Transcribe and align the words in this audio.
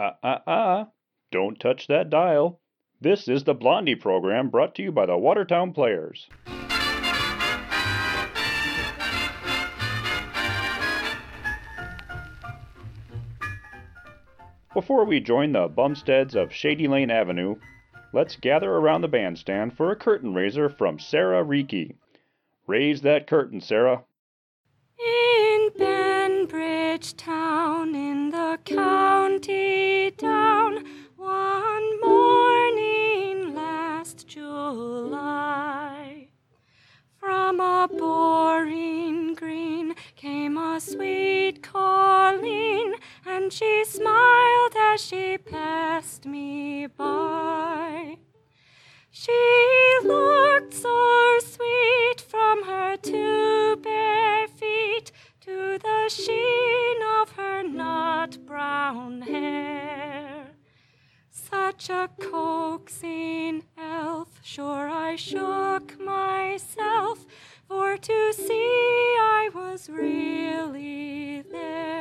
Ah, 0.00 0.16
ah, 0.22 0.42
ah! 0.46 0.86
Don't 1.32 1.58
touch 1.58 1.88
that 1.88 2.08
dial. 2.08 2.60
This 3.00 3.26
is 3.26 3.42
the 3.42 3.52
Blondie 3.52 3.96
program 3.96 4.48
brought 4.48 4.76
to 4.76 4.82
you 4.84 4.92
by 4.92 5.06
the 5.06 5.18
Watertown 5.18 5.72
Players. 5.72 6.28
Before 14.72 15.04
we 15.04 15.18
join 15.18 15.50
the 15.50 15.66
Bumsteads 15.66 16.36
of 16.36 16.52
Shady 16.52 16.86
Lane 16.86 17.10
Avenue, 17.10 17.56
let's 18.12 18.36
gather 18.36 18.70
around 18.70 19.00
the 19.00 19.08
bandstand 19.08 19.76
for 19.76 19.90
a 19.90 19.96
curtain 19.96 20.32
raiser 20.32 20.68
from 20.68 21.00
Sarah 21.00 21.44
Reekie. 21.44 21.96
Raise 22.68 23.00
that 23.00 23.26
curtain, 23.26 23.60
Sarah. 23.60 24.04
In 25.04 25.70
Banbridge 25.76 27.16
town, 27.16 27.96
in 27.96 28.30
the 28.30 28.60
county 28.64 29.87
down, 30.16 30.84
one 31.16 32.00
morning 32.00 33.54
last 33.54 34.26
July, 34.26 36.28
from 37.18 37.60
a 37.60 37.88
boreen 37.90 39.36
green 39.36 39.94
came 40.16 40.56
a 40.56 40.80
sweet 40.80 41.62
colleen, 41.62 42.94
and 43.26 43.52
she 43.52 43.84
smiled 43.84 44.74
as 44.76 45.04
she 45.04 45.36
passed 45.36 46.24
me 46.24 46.86
by. 46.86 48.16
She 49.10 49.98
looked 50.04 50.74
so 50.74 51.38
sweet 51.40 52.20
from 52.20 52.64
her 52.64 52.96
two 52.96 53.76
bare 53.82 54.48
feet 54.48 55.12
to 55.40 55.78
the 55.78 56.08
sheen 56.08 57.02
of 57.20 57.30
her 57.32 57.62
nut 57.62 58.38
brown 58.46 59.22
hair. 59.22 59.87
Such 61.68 61.90
a 61.90 62.08
coaxing 62.18 63.62
elf, 63.76 64.40
sure 64.42 64.88
I 64.88 65.16
shook 65.16 66.00
myself 66.00 67.26
for 67.68 67.98
to 67.98 68.32
see 68.32 69.14
I 69.20 69.50
was 69.54 69.90
really 69.90 71.42
there. 71.42 71.97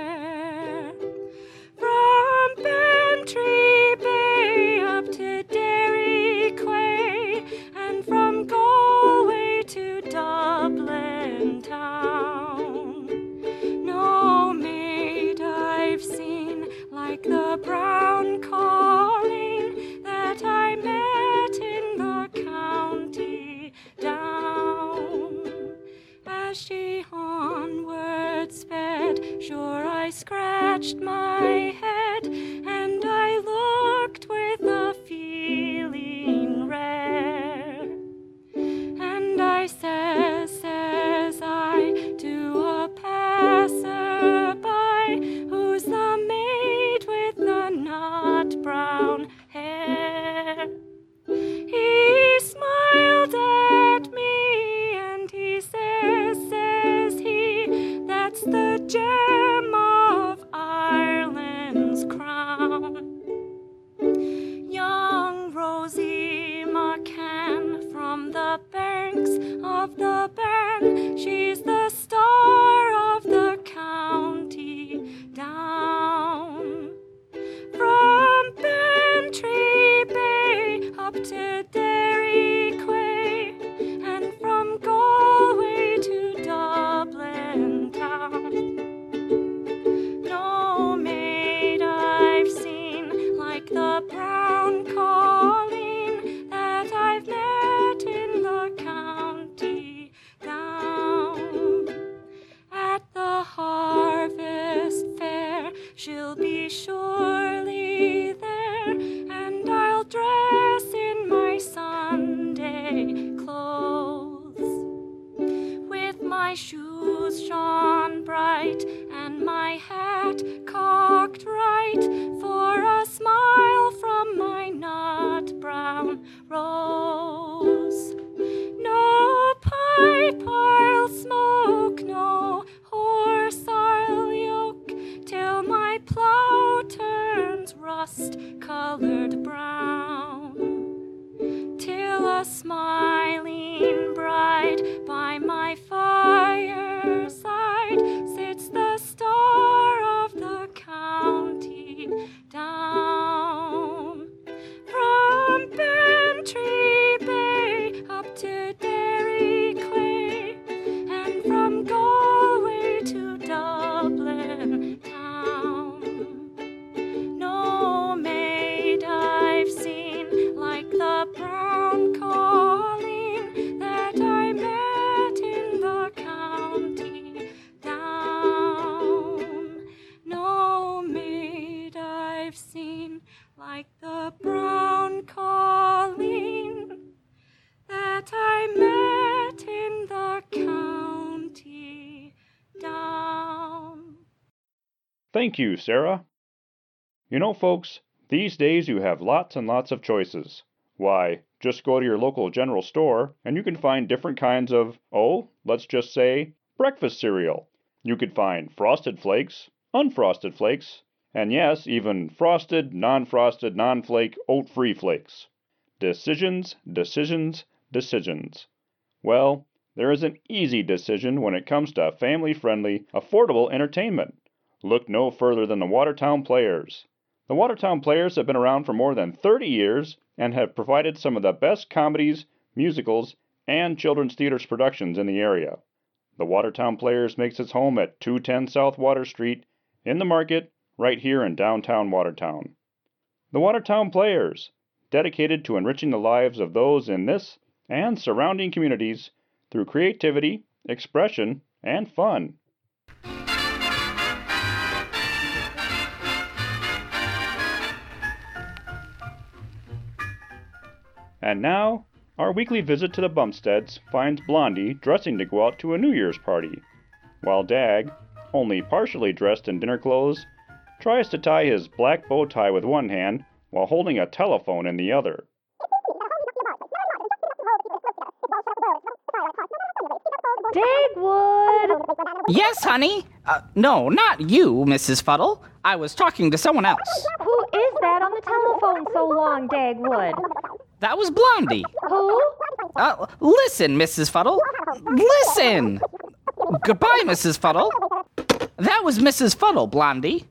Thank 195.57 195.69
you, 195.71 195.75
Sarah. 195.77 196.24
You 197.30 197.39
know, 197.39 197.54
folks, 197.54 198.01
these 198.30 198.57
days 198.57 198.88
you 198.88 199.00
have 199.01 199.21
lots 199.21 199.56
and 199.56 199.65
lots 199.65 199.92
of 199.92 200.01
choices. 200.01 200.63
Why, 200.98 201.42
just 201.59 201.83
go 201.83 202.00
to 202.00 202.06
your 202.06 202.18
local 202.18 202.50
general 202.50 202.81
store 202.81 203.33
and 203.44 203.56
you 203.56 203.63
can 203.63 203.75
find 203.75 204.07
different 204.07 204.38
kinds 204.38 204.71
of, 204.71 205.00
oh, 205.12 205.50
let's 205.65 205.86
just 205.88 206.13
say, 206.13 206.54
breakfast 206.77 207.19
cereal. 207.19 207.69
You 208.04 208.18
could 208.18 208.36
find 208.36 208.71
frosted 208.71 209.19
flakes, 209.19 209.71
unfrosted 209.94 210.54
flakes, 210.54 211.01
and 211.33 211.51
yes, 211.51 211.88
even 211.88 212.30
frosted, 212.30 212.94
non 212.94 213.25
frosted, 213.25 213.75
non 213.75 214.03
flake, 214.03 214.38
oat 214.48 214.69
free 214.69 214.94
flakes. 214.94 215.48
Decisions, 216.00 216.75
decisions, 216.92 217.65
decisions. 217.92 218.68
Well, 219.24 219.65
there 219.95 220.12
is 220.12 220.24
an 220.24 220.39
easy 220.50 220.83
decision 220.83 221.42
when 221.42 221.56
it 221.56 221.65
comes 221.65 221.94
to 221.94 222.12
family 222.12 222.53
friendly, 222.53 223.06
affordable 223.13 223.71
entertainment. 223.71 224.36
Look 224.83 225.09
no 225.09 225.31
further 225.31 225.65
than 225.65 225.79
the 225.79 225.88
Watertown 225.88 226.44
Players. 226.44 227.07
The 227.47 227.56
Watertown 227.56 228.00
Players 228.00 228.35
have 228.35 228.45
been 228.45 228.56
around 228.56 228.83
for 228.83 228.94
more 228.94 229.15
than 229.15 229.33
30 229.33 229.68
years 229.68 230.18
and 230.38 230.53
have 230.53 230.75
provided 230.75 231.18
some 231.18 231.35
of 231.35 231.41
the 231.41 231.51
best 231.51 231.89
comedies, 231.89 232.45
musicals, 232.75 233.35
and 233.68 233.97
children's 233.97 234.35
theater 234.35 234.59
productions 234.59 235.18
in 235.18 235.25
the 235.25 235.39
area. 235.39 235.79
The 236.38 236.45
Watertown 236.45 236.95
Players 236.97 237.39
makes 237.39 237.59
its 237.59 237.71
home 237.71 237.97
at 237.97 238.19
210 238.19 238.68
South 238.68 239.00
Water 239.00 239.25
Street 239.25 239.65
in 240.06 240.19
the 240.19 240.25
market 240.25 240.71
right 240.95 241.18
here 241.18 241.44
in 241.44 241.56
downtown 241.56 242.12
Watertown. 242.12 242.75
The 243.51 243.59
Watertown 243.59 244.12
Players, 244.12 244.71
dedicated 245.09 245.65
to 245.65 245.77
enriching 245.77 246.12
the 246.12 246.19
lives 246.19 246.59
of 246.59 246.74
those 246.74 247.09
in 247.09 247.25
this 247.25 247.57
and 247.89 248.19
surrounding 248.19 248.69
communities 248.69 249.31
through 249.71 249.85
creativity, 249.85 250.65
expression, 250.88 251.62
and 251.81 252.12
fun. 252.12 252.59
And 261.47 261.61
now, 261.61 262.03
our 262.38 262.51
weekly 262.51 262.81
visit 262.81 263.13
to 263.13 263.21
the 263.21 263.29
Bumsteads 263.29 264.01
finds 264.11 264.41
Blondie 264.41 264.95
dressing 264.95 265.38
to 265.38 265.45
go 265.45 265.65
out 265.65 265.79
to 265.79 265.94
a 265.94 265.97
New 265.97 266.11
Year's 266.11 266.38
party, 266.38 266.81
while 267.39 267.63
Dag, 267.63 268.11
only 268.53 268.81
partially 268.81 269.31
dressed 269.31 269.69
in 269.69 269.79
dinner 269.79 269.97
clothes, 269.97 270.45
tries 270.99 271.29
to 271.29 271.38
tie 271.38 271.63
his 271.63 271.88
black 271.88 272.27
bow 272.27 272.44
tie 272.47 272.69
with 272.69 272.83
one 272.83 273.07
hand 273.07 273.45
while 273.69 273.85
holding 273.85 274.19
a 274.19 274.25
telephone 274.25 274.85
in 274.85 274.97
the 274.97 275.13
other. 275.13 275.45
Dagwood! 280.73 282.01
Yes, 282.50 282.83
honey. 282.83 283.25
Uh, 283.45 283.61
no, 283.73 284.09
not 284.09 284.41
you, 284.41 284.83
Mrs. 284.85 285.23
Fuddle. 285.23 285.63
I 285.85 285.95
was 285.95 286.13
talking 286.13 286.51
to 286.51 286.57
someone 286.57 286.83
else. 286.83 287.00
Who 287.39 287.65
is 287.73 287.93
that 288.01 288.21
on 288.21 288.31
the 288.31 288.41
telephone 288.41 289.05
so 289.13 289.29
long, 289.29 289.69
Dagwood? 289.69 290.33
That 290.99 291.17
was 291.17 291.29
Blondie. 291.31 291.83
Who? 292.09 292.41
Uh, 292.95 293.27
listen, 293.39 293.97
Mrs. 293.97 294.31
Fuddle. 294.31 294.61
Listen. 295.03 296.01
Goodbye, 296.83 297.21
Mrs. 297.25 297.59
Fuddle. 297.59 297.91
That 298.77 299.03
was 299.03 299.19
Mrs. 299.19 299.55
Fuddle, 299.55 299.88
Blondie. 299.88 300.45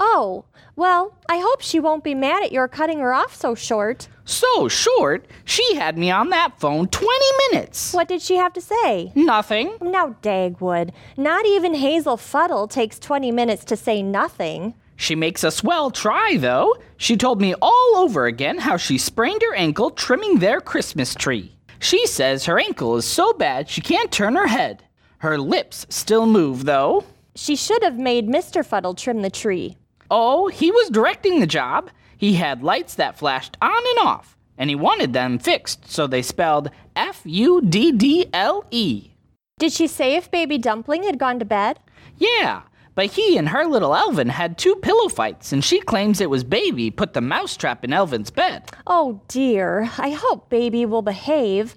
Oh, 0.00 0.44
well, 0.74 1.14
I 1.28 1.38
hope 1.38 1.60
she 1.60 1.78
won't 1.78 2.02
be 2.02 2.14
mad 2.14 2.42
at 2.42 2.50
your 2.50 2.66
cutting 2.66 2.98
her 2.98 3.12
off 3.12 3.36
so 3.36 3.54
short. 3.54 4.08
So 4.24 4.66
short, 4.68 5.26
she 5.44 5.74
had 5.76 5.98
me 5.98 6.10
on 6.10 6.30
that 6.30 6.58
phone 6.58 6.88
20 6.88 7.18
minutes. 7.50 7.92
What 7.92 8.08
did 8.08 8.22
she 8.22 8.36
have 8.36 8.52
to 8.54 8.60
say? 8.60 9.12
Nothing. 9.14 9.76
Now, 9.80 10.16
Dagwood, 10.22 10.90
not 11.16 11.46
even 11.46 11.74
Hazel 11.74 12.16
Fuddle 12.16 12.66
takes 12.68 12.98
20 12.98 13.30
minutes 13.30 13.64
to 13.66 13.76
say 13.76 14.02
nothing. 14.02 14.74
She 15.02 15.16
makes 15.16 15.42
a 15.42 15.50
swell 15.50 15.90
try, 15.90 16.36
though. 16.36 16.76
She 16.96 17.16
told 17.16 17.40
me 17.40 17.56
all 17.60 17.96
over 17.96 18.26
again 18.26 18.58
how 18.58 18.76
she 18.76 18.98
sprained 18.98 19.42
her 19.42 19.52
ankle 19.52 19.90
trimming 19.90 20.38
their 20.38 20.60
Christmas 20.60 21.16
tree. 21.16 21.56
She 21.80 22.06
says 22.06 22.44
her 22.44 22.60
ankle 22.60 22.96
is 22.96 23.04
so 23.04 23.32
bad 23.32 23.68
she 23.68 23.80
can't 23.80 24.12
turn 24.12 24.36
her 24.36 24.46
head. 24.46 24.84
Her 25.18 25.38
lips 25.38 25.86
still 25.88 26.24
move, 26.24 26.66
though. 26.66 27.04
She 27.34 27.56
should 27.56 27.82
have 27.82 27.98
made 27.98 28.28
Mr. 28.28 28.64
Fuddle 28.64 28.94
trim 28.94 29.22
the 29.22 29.28
tree. 29.30 29.76
Oh, 30.08 30.46
he 30.46 30.70
was 30.70 30.88
directing 30.88 31.40
the 31.40 31.48
job. 31.48 31.90
He 32.16 32.34
had 32.34 32.62
lights 32.62 32.94
that 32.94 33.18
flashed 33.18 33.56
on 33.60 33.72
and 33.96 34.06
off, 34.06 34.36
and 34.56 34.70
he 34.70 34.76
wanted 34.76 35.12
them 35.12 35.40
fixed 35.40 35.90
so 35.90 36.06
they 36.06 36.22
spelled 36.22 36.70
F 36.94 37.22
U 37.24 37.60
D 37.60 37.90
D 37.90 38.26
L 38.32 38.64
E. 38.70 39.10
Did 39.58 39.72
she 39.72 39.88
say 39.88 40.14
if 40.14 40.30
Baby 40.30 40.58
Dumpling 40.58 41.02
had 41.02 41.18
gone 41.18 41.40
to 41.40 41.44
bed? 41.44 41.80
Yeah, 42.18 42.62
but 42.94 43.06
he 43.06 43.36
and 43.36 43.48
her 43.48 43.64
little 43.64 43.94
Elvin 43.94 44.28
had 44.28 44.58
two 44.58 44.76
pillow 44.76 45.08
fights, 45.08 45.52
and 45.52 45.64
she 45.64 45.80
claims 45.80 46.20
it 46.20 46.30
was 46.30 46.44
Baby 46.44 46.90
put 46.90 47.12
the 47.14 47.20
mousetrap 47.20 47.84
in 47.84 47.92
Elvin's 47.92 48.30
bed. 48.30 48.70
Oh 48.86 49.20
dear, 49.28 49.90
I 49.98 50.10
hope 50.10 50.50
Baby 50.50 50.84
will 50.84 51.02
behave. 51.02 51.76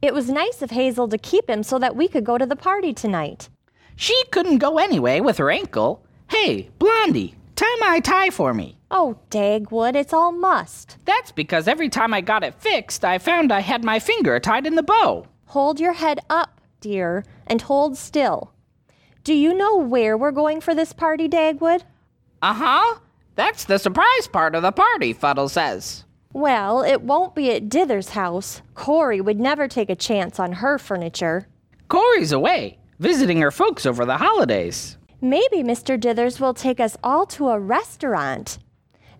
It 0.00 0.14
was 0.14 0.28
nice 0.28 0.62
of 0.62 0.70
Hazel 0.70 1.08
to 1.08 1.18
keep 1.18 1.48
him 1.48 1.62
so 1.62 1.78
that 1.78 1.96
we 1.96 2.08
could 2.08 2.24
go 2.24 2.38
to 2.38 2.46
the 2.46 2.56
party 2.56 2.92
tonight. 2.92 3.48
She 3.96 4.20
couldn't 4.30 4.58
go 4.58 4.78
anyway 4.78 5.20
with 5.20 5.38
her 5.38 5.50
ankle. 5.50 6.04
Hey, 6.28 6.70
Blondie, 6.78 7.34
tie 7.56 7.76
my 7.80 8.00
tie 8.00 8.30
for 8.30 8.54
me. 8.54 8.78
Oh, 8.90 9.18
Dagwood, 9.30 9.94
it's 9.94 10.12
all 10.12 10.32
must. 10.32 10.96
That's 11.04 11.32
because 11.32 11.68
every 11.68 11.88
time 11.88 12.12
I 12.12 12.20
got 12.20 12.44
it 12.44 12.60
fixed, 12.60 13.04
I 13.04 13.18
found 13.18 13.52
I 13.52 13.60
had 13.60 13.84
my 13.84 13.98
finger 13.98 14.38
tied 14.40 14.66
in 14.66 14.74
the 14.74 14.82
bow. 14.82 15.26
Hold 15.46 15.80
your 15.80 15.92
head 15.92 16.20
up, 16.30 16.60
dear, 16.80 17.24
and 17.46 17.62
hold 17.62 17.96
still. 17.96 18.52
Do 19.24 19.34
you 19.34 19.54
know 19.54 19.76
where 19.76 20.16
we're 20.16 20.32
going 20.32 20.60
for 20.60 20.74
this 20.74 20.92
party, 20.92 21.28
Dagwood? 21.28 21.82
Uh 22.40 22.54
huh. 22.54 22.98
That's 23.36 23.64
the 23.64 23.78
surprise 23.78 24.26
part 24.26 24.54
of 24.54 24.62
the 24.62 24.72
party, 24.72 25.12
Fuddle 25.12 25.48
says. 25.48 26.04
Well, 26.32 26.82
it 26.82 27.02
won't 27.02 27.34
be 27.34 27.52
at 27.52 27.68
Dither's 27.68 28.10
house. 28.10 28.62
Cora 28.74 29.22
would 29.22 29.38
never 29.38 29.68
take 29.68 29.90
a 29.90 29.94
chance 29.96 30.40
on 30.40 30.52
her 30.52 30.78
furniture. 30.78 31.46
Cora's 31.88 32.32
away, 32.32 32.78
visiting 32.98 33.40
her 33.40 33.50
folks 33.50 33.86
over 33.86 34.04
the 34.04 34.16
holidays. 34.16 34.96
Maybe 35.20 35.58
Mr. 35.62 35.98
Dithers 36.00 36.40
will 36.40 36.54
take 36.54 36.80
us 36.80 36.96
all 37.04 37.26
to 37.26 37.50
a 37.50 37.60
restaurant. 37.60 38.58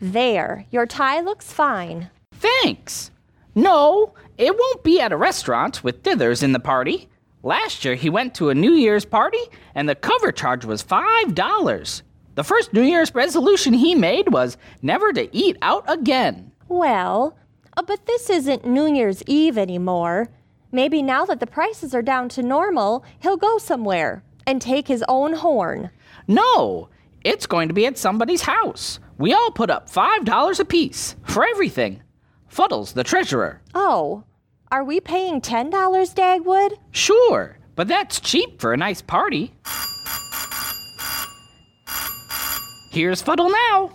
There, 0.00 0.66
your 0.70 0.86
tie 0.86 1.20
looks 1.20 1.52
fine. 1.52 2.10
Thanks. 2.32 3.10
No, 3.54 4.14
it 4.36 4.58
won't 4.58 4.82
be 4.82 5.00
at 5.00 5.12
a 5.12 5.16
restaurant 5.16 5.84
with 5.84 6.02
Dithers 6.02 6.42
in 6.42 6.52
the 6.52 6.58
party. 6.58 7.08
Last 7.42 7.84
year 7.84 7.94
he 7.96 8.08
went 8.08 8.34
to 8.36 8.50
a 8.50 8.54
New 8.54 8.72
Year's 8.72 9.04
party 9.04 9.42
and 9.74 9.88
the 9.88 9.94
cover 9.94 10.30
charge 10.30 10.64
was 10.64 10.82
$5. 10.84 12.02
The 12.34 12.44
first 12.44 12.72
New 12.72 12.82
Year's 12.82 13.14
resolution 13.14 13.72
he 13.74 13.94
made 13.94 14.32
was 14.32 14.56
never 14.80 15.12
to 15.12 15.34
eat 15.36 15.56
out 15.60 15.84
again. 15.88 16.52
Well, 16.68 17.36
uh, 17.76 17.82
but 17.82 18.06
this 18.06 18.30
isn't 18.30 18.64
New 18.64 18.86
Year's 18.86 19.22
Eve 19.26 19.58
anymore. 19.58 20.28
Maybe 20.70 21.02
now 21.02 21.24
that 21.26 21.40
the 21.40 21.46
prices 21.46 21.94
are 21.94 22.00
down 22.02 22.28
to 22.30 22.42
normal, 22.42 23.04
he'll 23.20 23.36
go 23.36 23.58
somewhere 23.58 24.22
and 24.46 24.62
take 24.62 24.88
his 24.88 25.04
own 25.08 25.34
horn. 25.34 25.90
No, 26.28 26.88
it's 27.24 27.46
going 27.46 27.68
to 27.68 27.74
be 27.74 27.86
at 27.86 27.98
somebody's 27.98 28.42
house. 28.42 29.00
We 29.18 29.34
all 29.34 29.50
put 29.50 29.68
up 29.68 29.90
$5 29.90 30.60
apiece 30.60 31.16
for 31.24 31.44
everything. 31.44 32.02
Fuddles, 32.50 32.94
the 32.94 33.04
treasurer. 33.04 33.60
Oh, 33.74 34.24
are 34.72 34.82
we 34.82 35.00
paying 35.00 35.42
$10, 35.42 35.70
Dagwood? 35.70 36.78
Sure, 36.92 37.58
but 37.76 37.88
that's 37.88 38.18
cheap 38.20 38.58
for 38.58 38.72
a 38.72 38.76
nice 38.76 39.02
party. 39.02 39.52
Here's 42.90 43.20
Fuddle 43.20 43.50
now. 43.50 43.92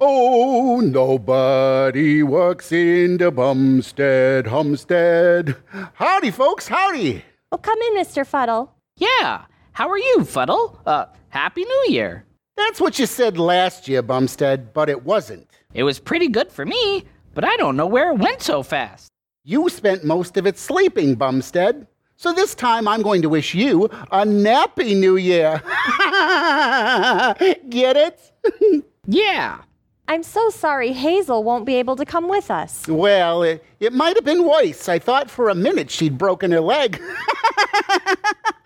Oh, 0.00 0.80
nobody 0.80 2.22
works 2.22 2.70
in 2.70 3.16
the 3.16 3.30
Bumstead 3.30 4.46
Homestead. 4.46 5.56
Howdy, 5.94 6.30
folks, 6.30 6.68
howdy. 6.68 7.24
Well, 7.50 7.58
come 7.58 7.80
in, 7.80 7.96
Mr. 7.96 8.26
Fuddle. 8.26 8.74
Yeah, 8.96 9.46
how 9.72 9.88
are 9.88 9.98
you, 9.98 10.24
Fuddle? 10.24 10.78
Uh, 10.84 11.06
Happy 11.30 11.64
New 11.64 11.84
Year. 11.88 12.26
That's 12.58 12.80
what 12.80 12.98
you 12.98 13.06
said 13.06 13.38
last 13.38 13.88
year, 13.88 14.02
Bumstead, 14.02 14.74
but 14.74 14.90
it 14.90 15.04
wasn't. 15.04 15.48
It 15.72 15.84
was 15.84 15.98
pretty 15.98 16.28
good 16.28 16.52
for 16.52 16.66
me, 16.66 17.04
but 17.32 17.44
I 17.44 17.56
don't 17.56 17.76
know 17.76 17.86
where 17.86 18.10
it 18.10 18.18
went 18.18 18.42
so 18.42 18.62
fast. 18.62 19.08
You 19.46 19.68
spent 19.68 20.04
most 20.04 20.38
of 20.38 20.46
it 20.46 20.56
sleeping, 20.56 21.16
Bumstead. 21.16 21.86
So 22.16 22.32
this 22.32 22.54
time 22.54 22.88
I'm 22.88 23.02
going 23.02 23.20
to 23.20 23.28
wish 23.28 23.54
you 23.54 23.84
a 24.10 24.24
nappy 24.24 24.98
New 24.98 25.16
Year. 25.16 25.60
Get 27.68 27.96
it? 27.96 28.84
Yeah, 29.06 29.58
I'm 30.06 30.22
so 30.22 30.50
sorry 30.50 30.92
Hazel 30.92 31.42
won't 31.42 31.64
be 31.64 31.76
able 31.76 31.96
to 31.96 32.04
come 32.04 32.28
with 32.28 32.50
us. 32.50 32.86
Well, 32.86 33.42
it, 33.42 33.64
it 33.80 33.92
might 33.92 34.16
have 34.16 34.24
been 34.24 34.44
worse. 34.44 34.88
I 34.88 34.98
thought 34.98 35.30
for 35.30 35.48
a 35.48 35.54
minute 35.54 35.90
she'd 35.90 36.18
broken 36.18 36.50
her 36.50 36.60
leg. 36.60 37.00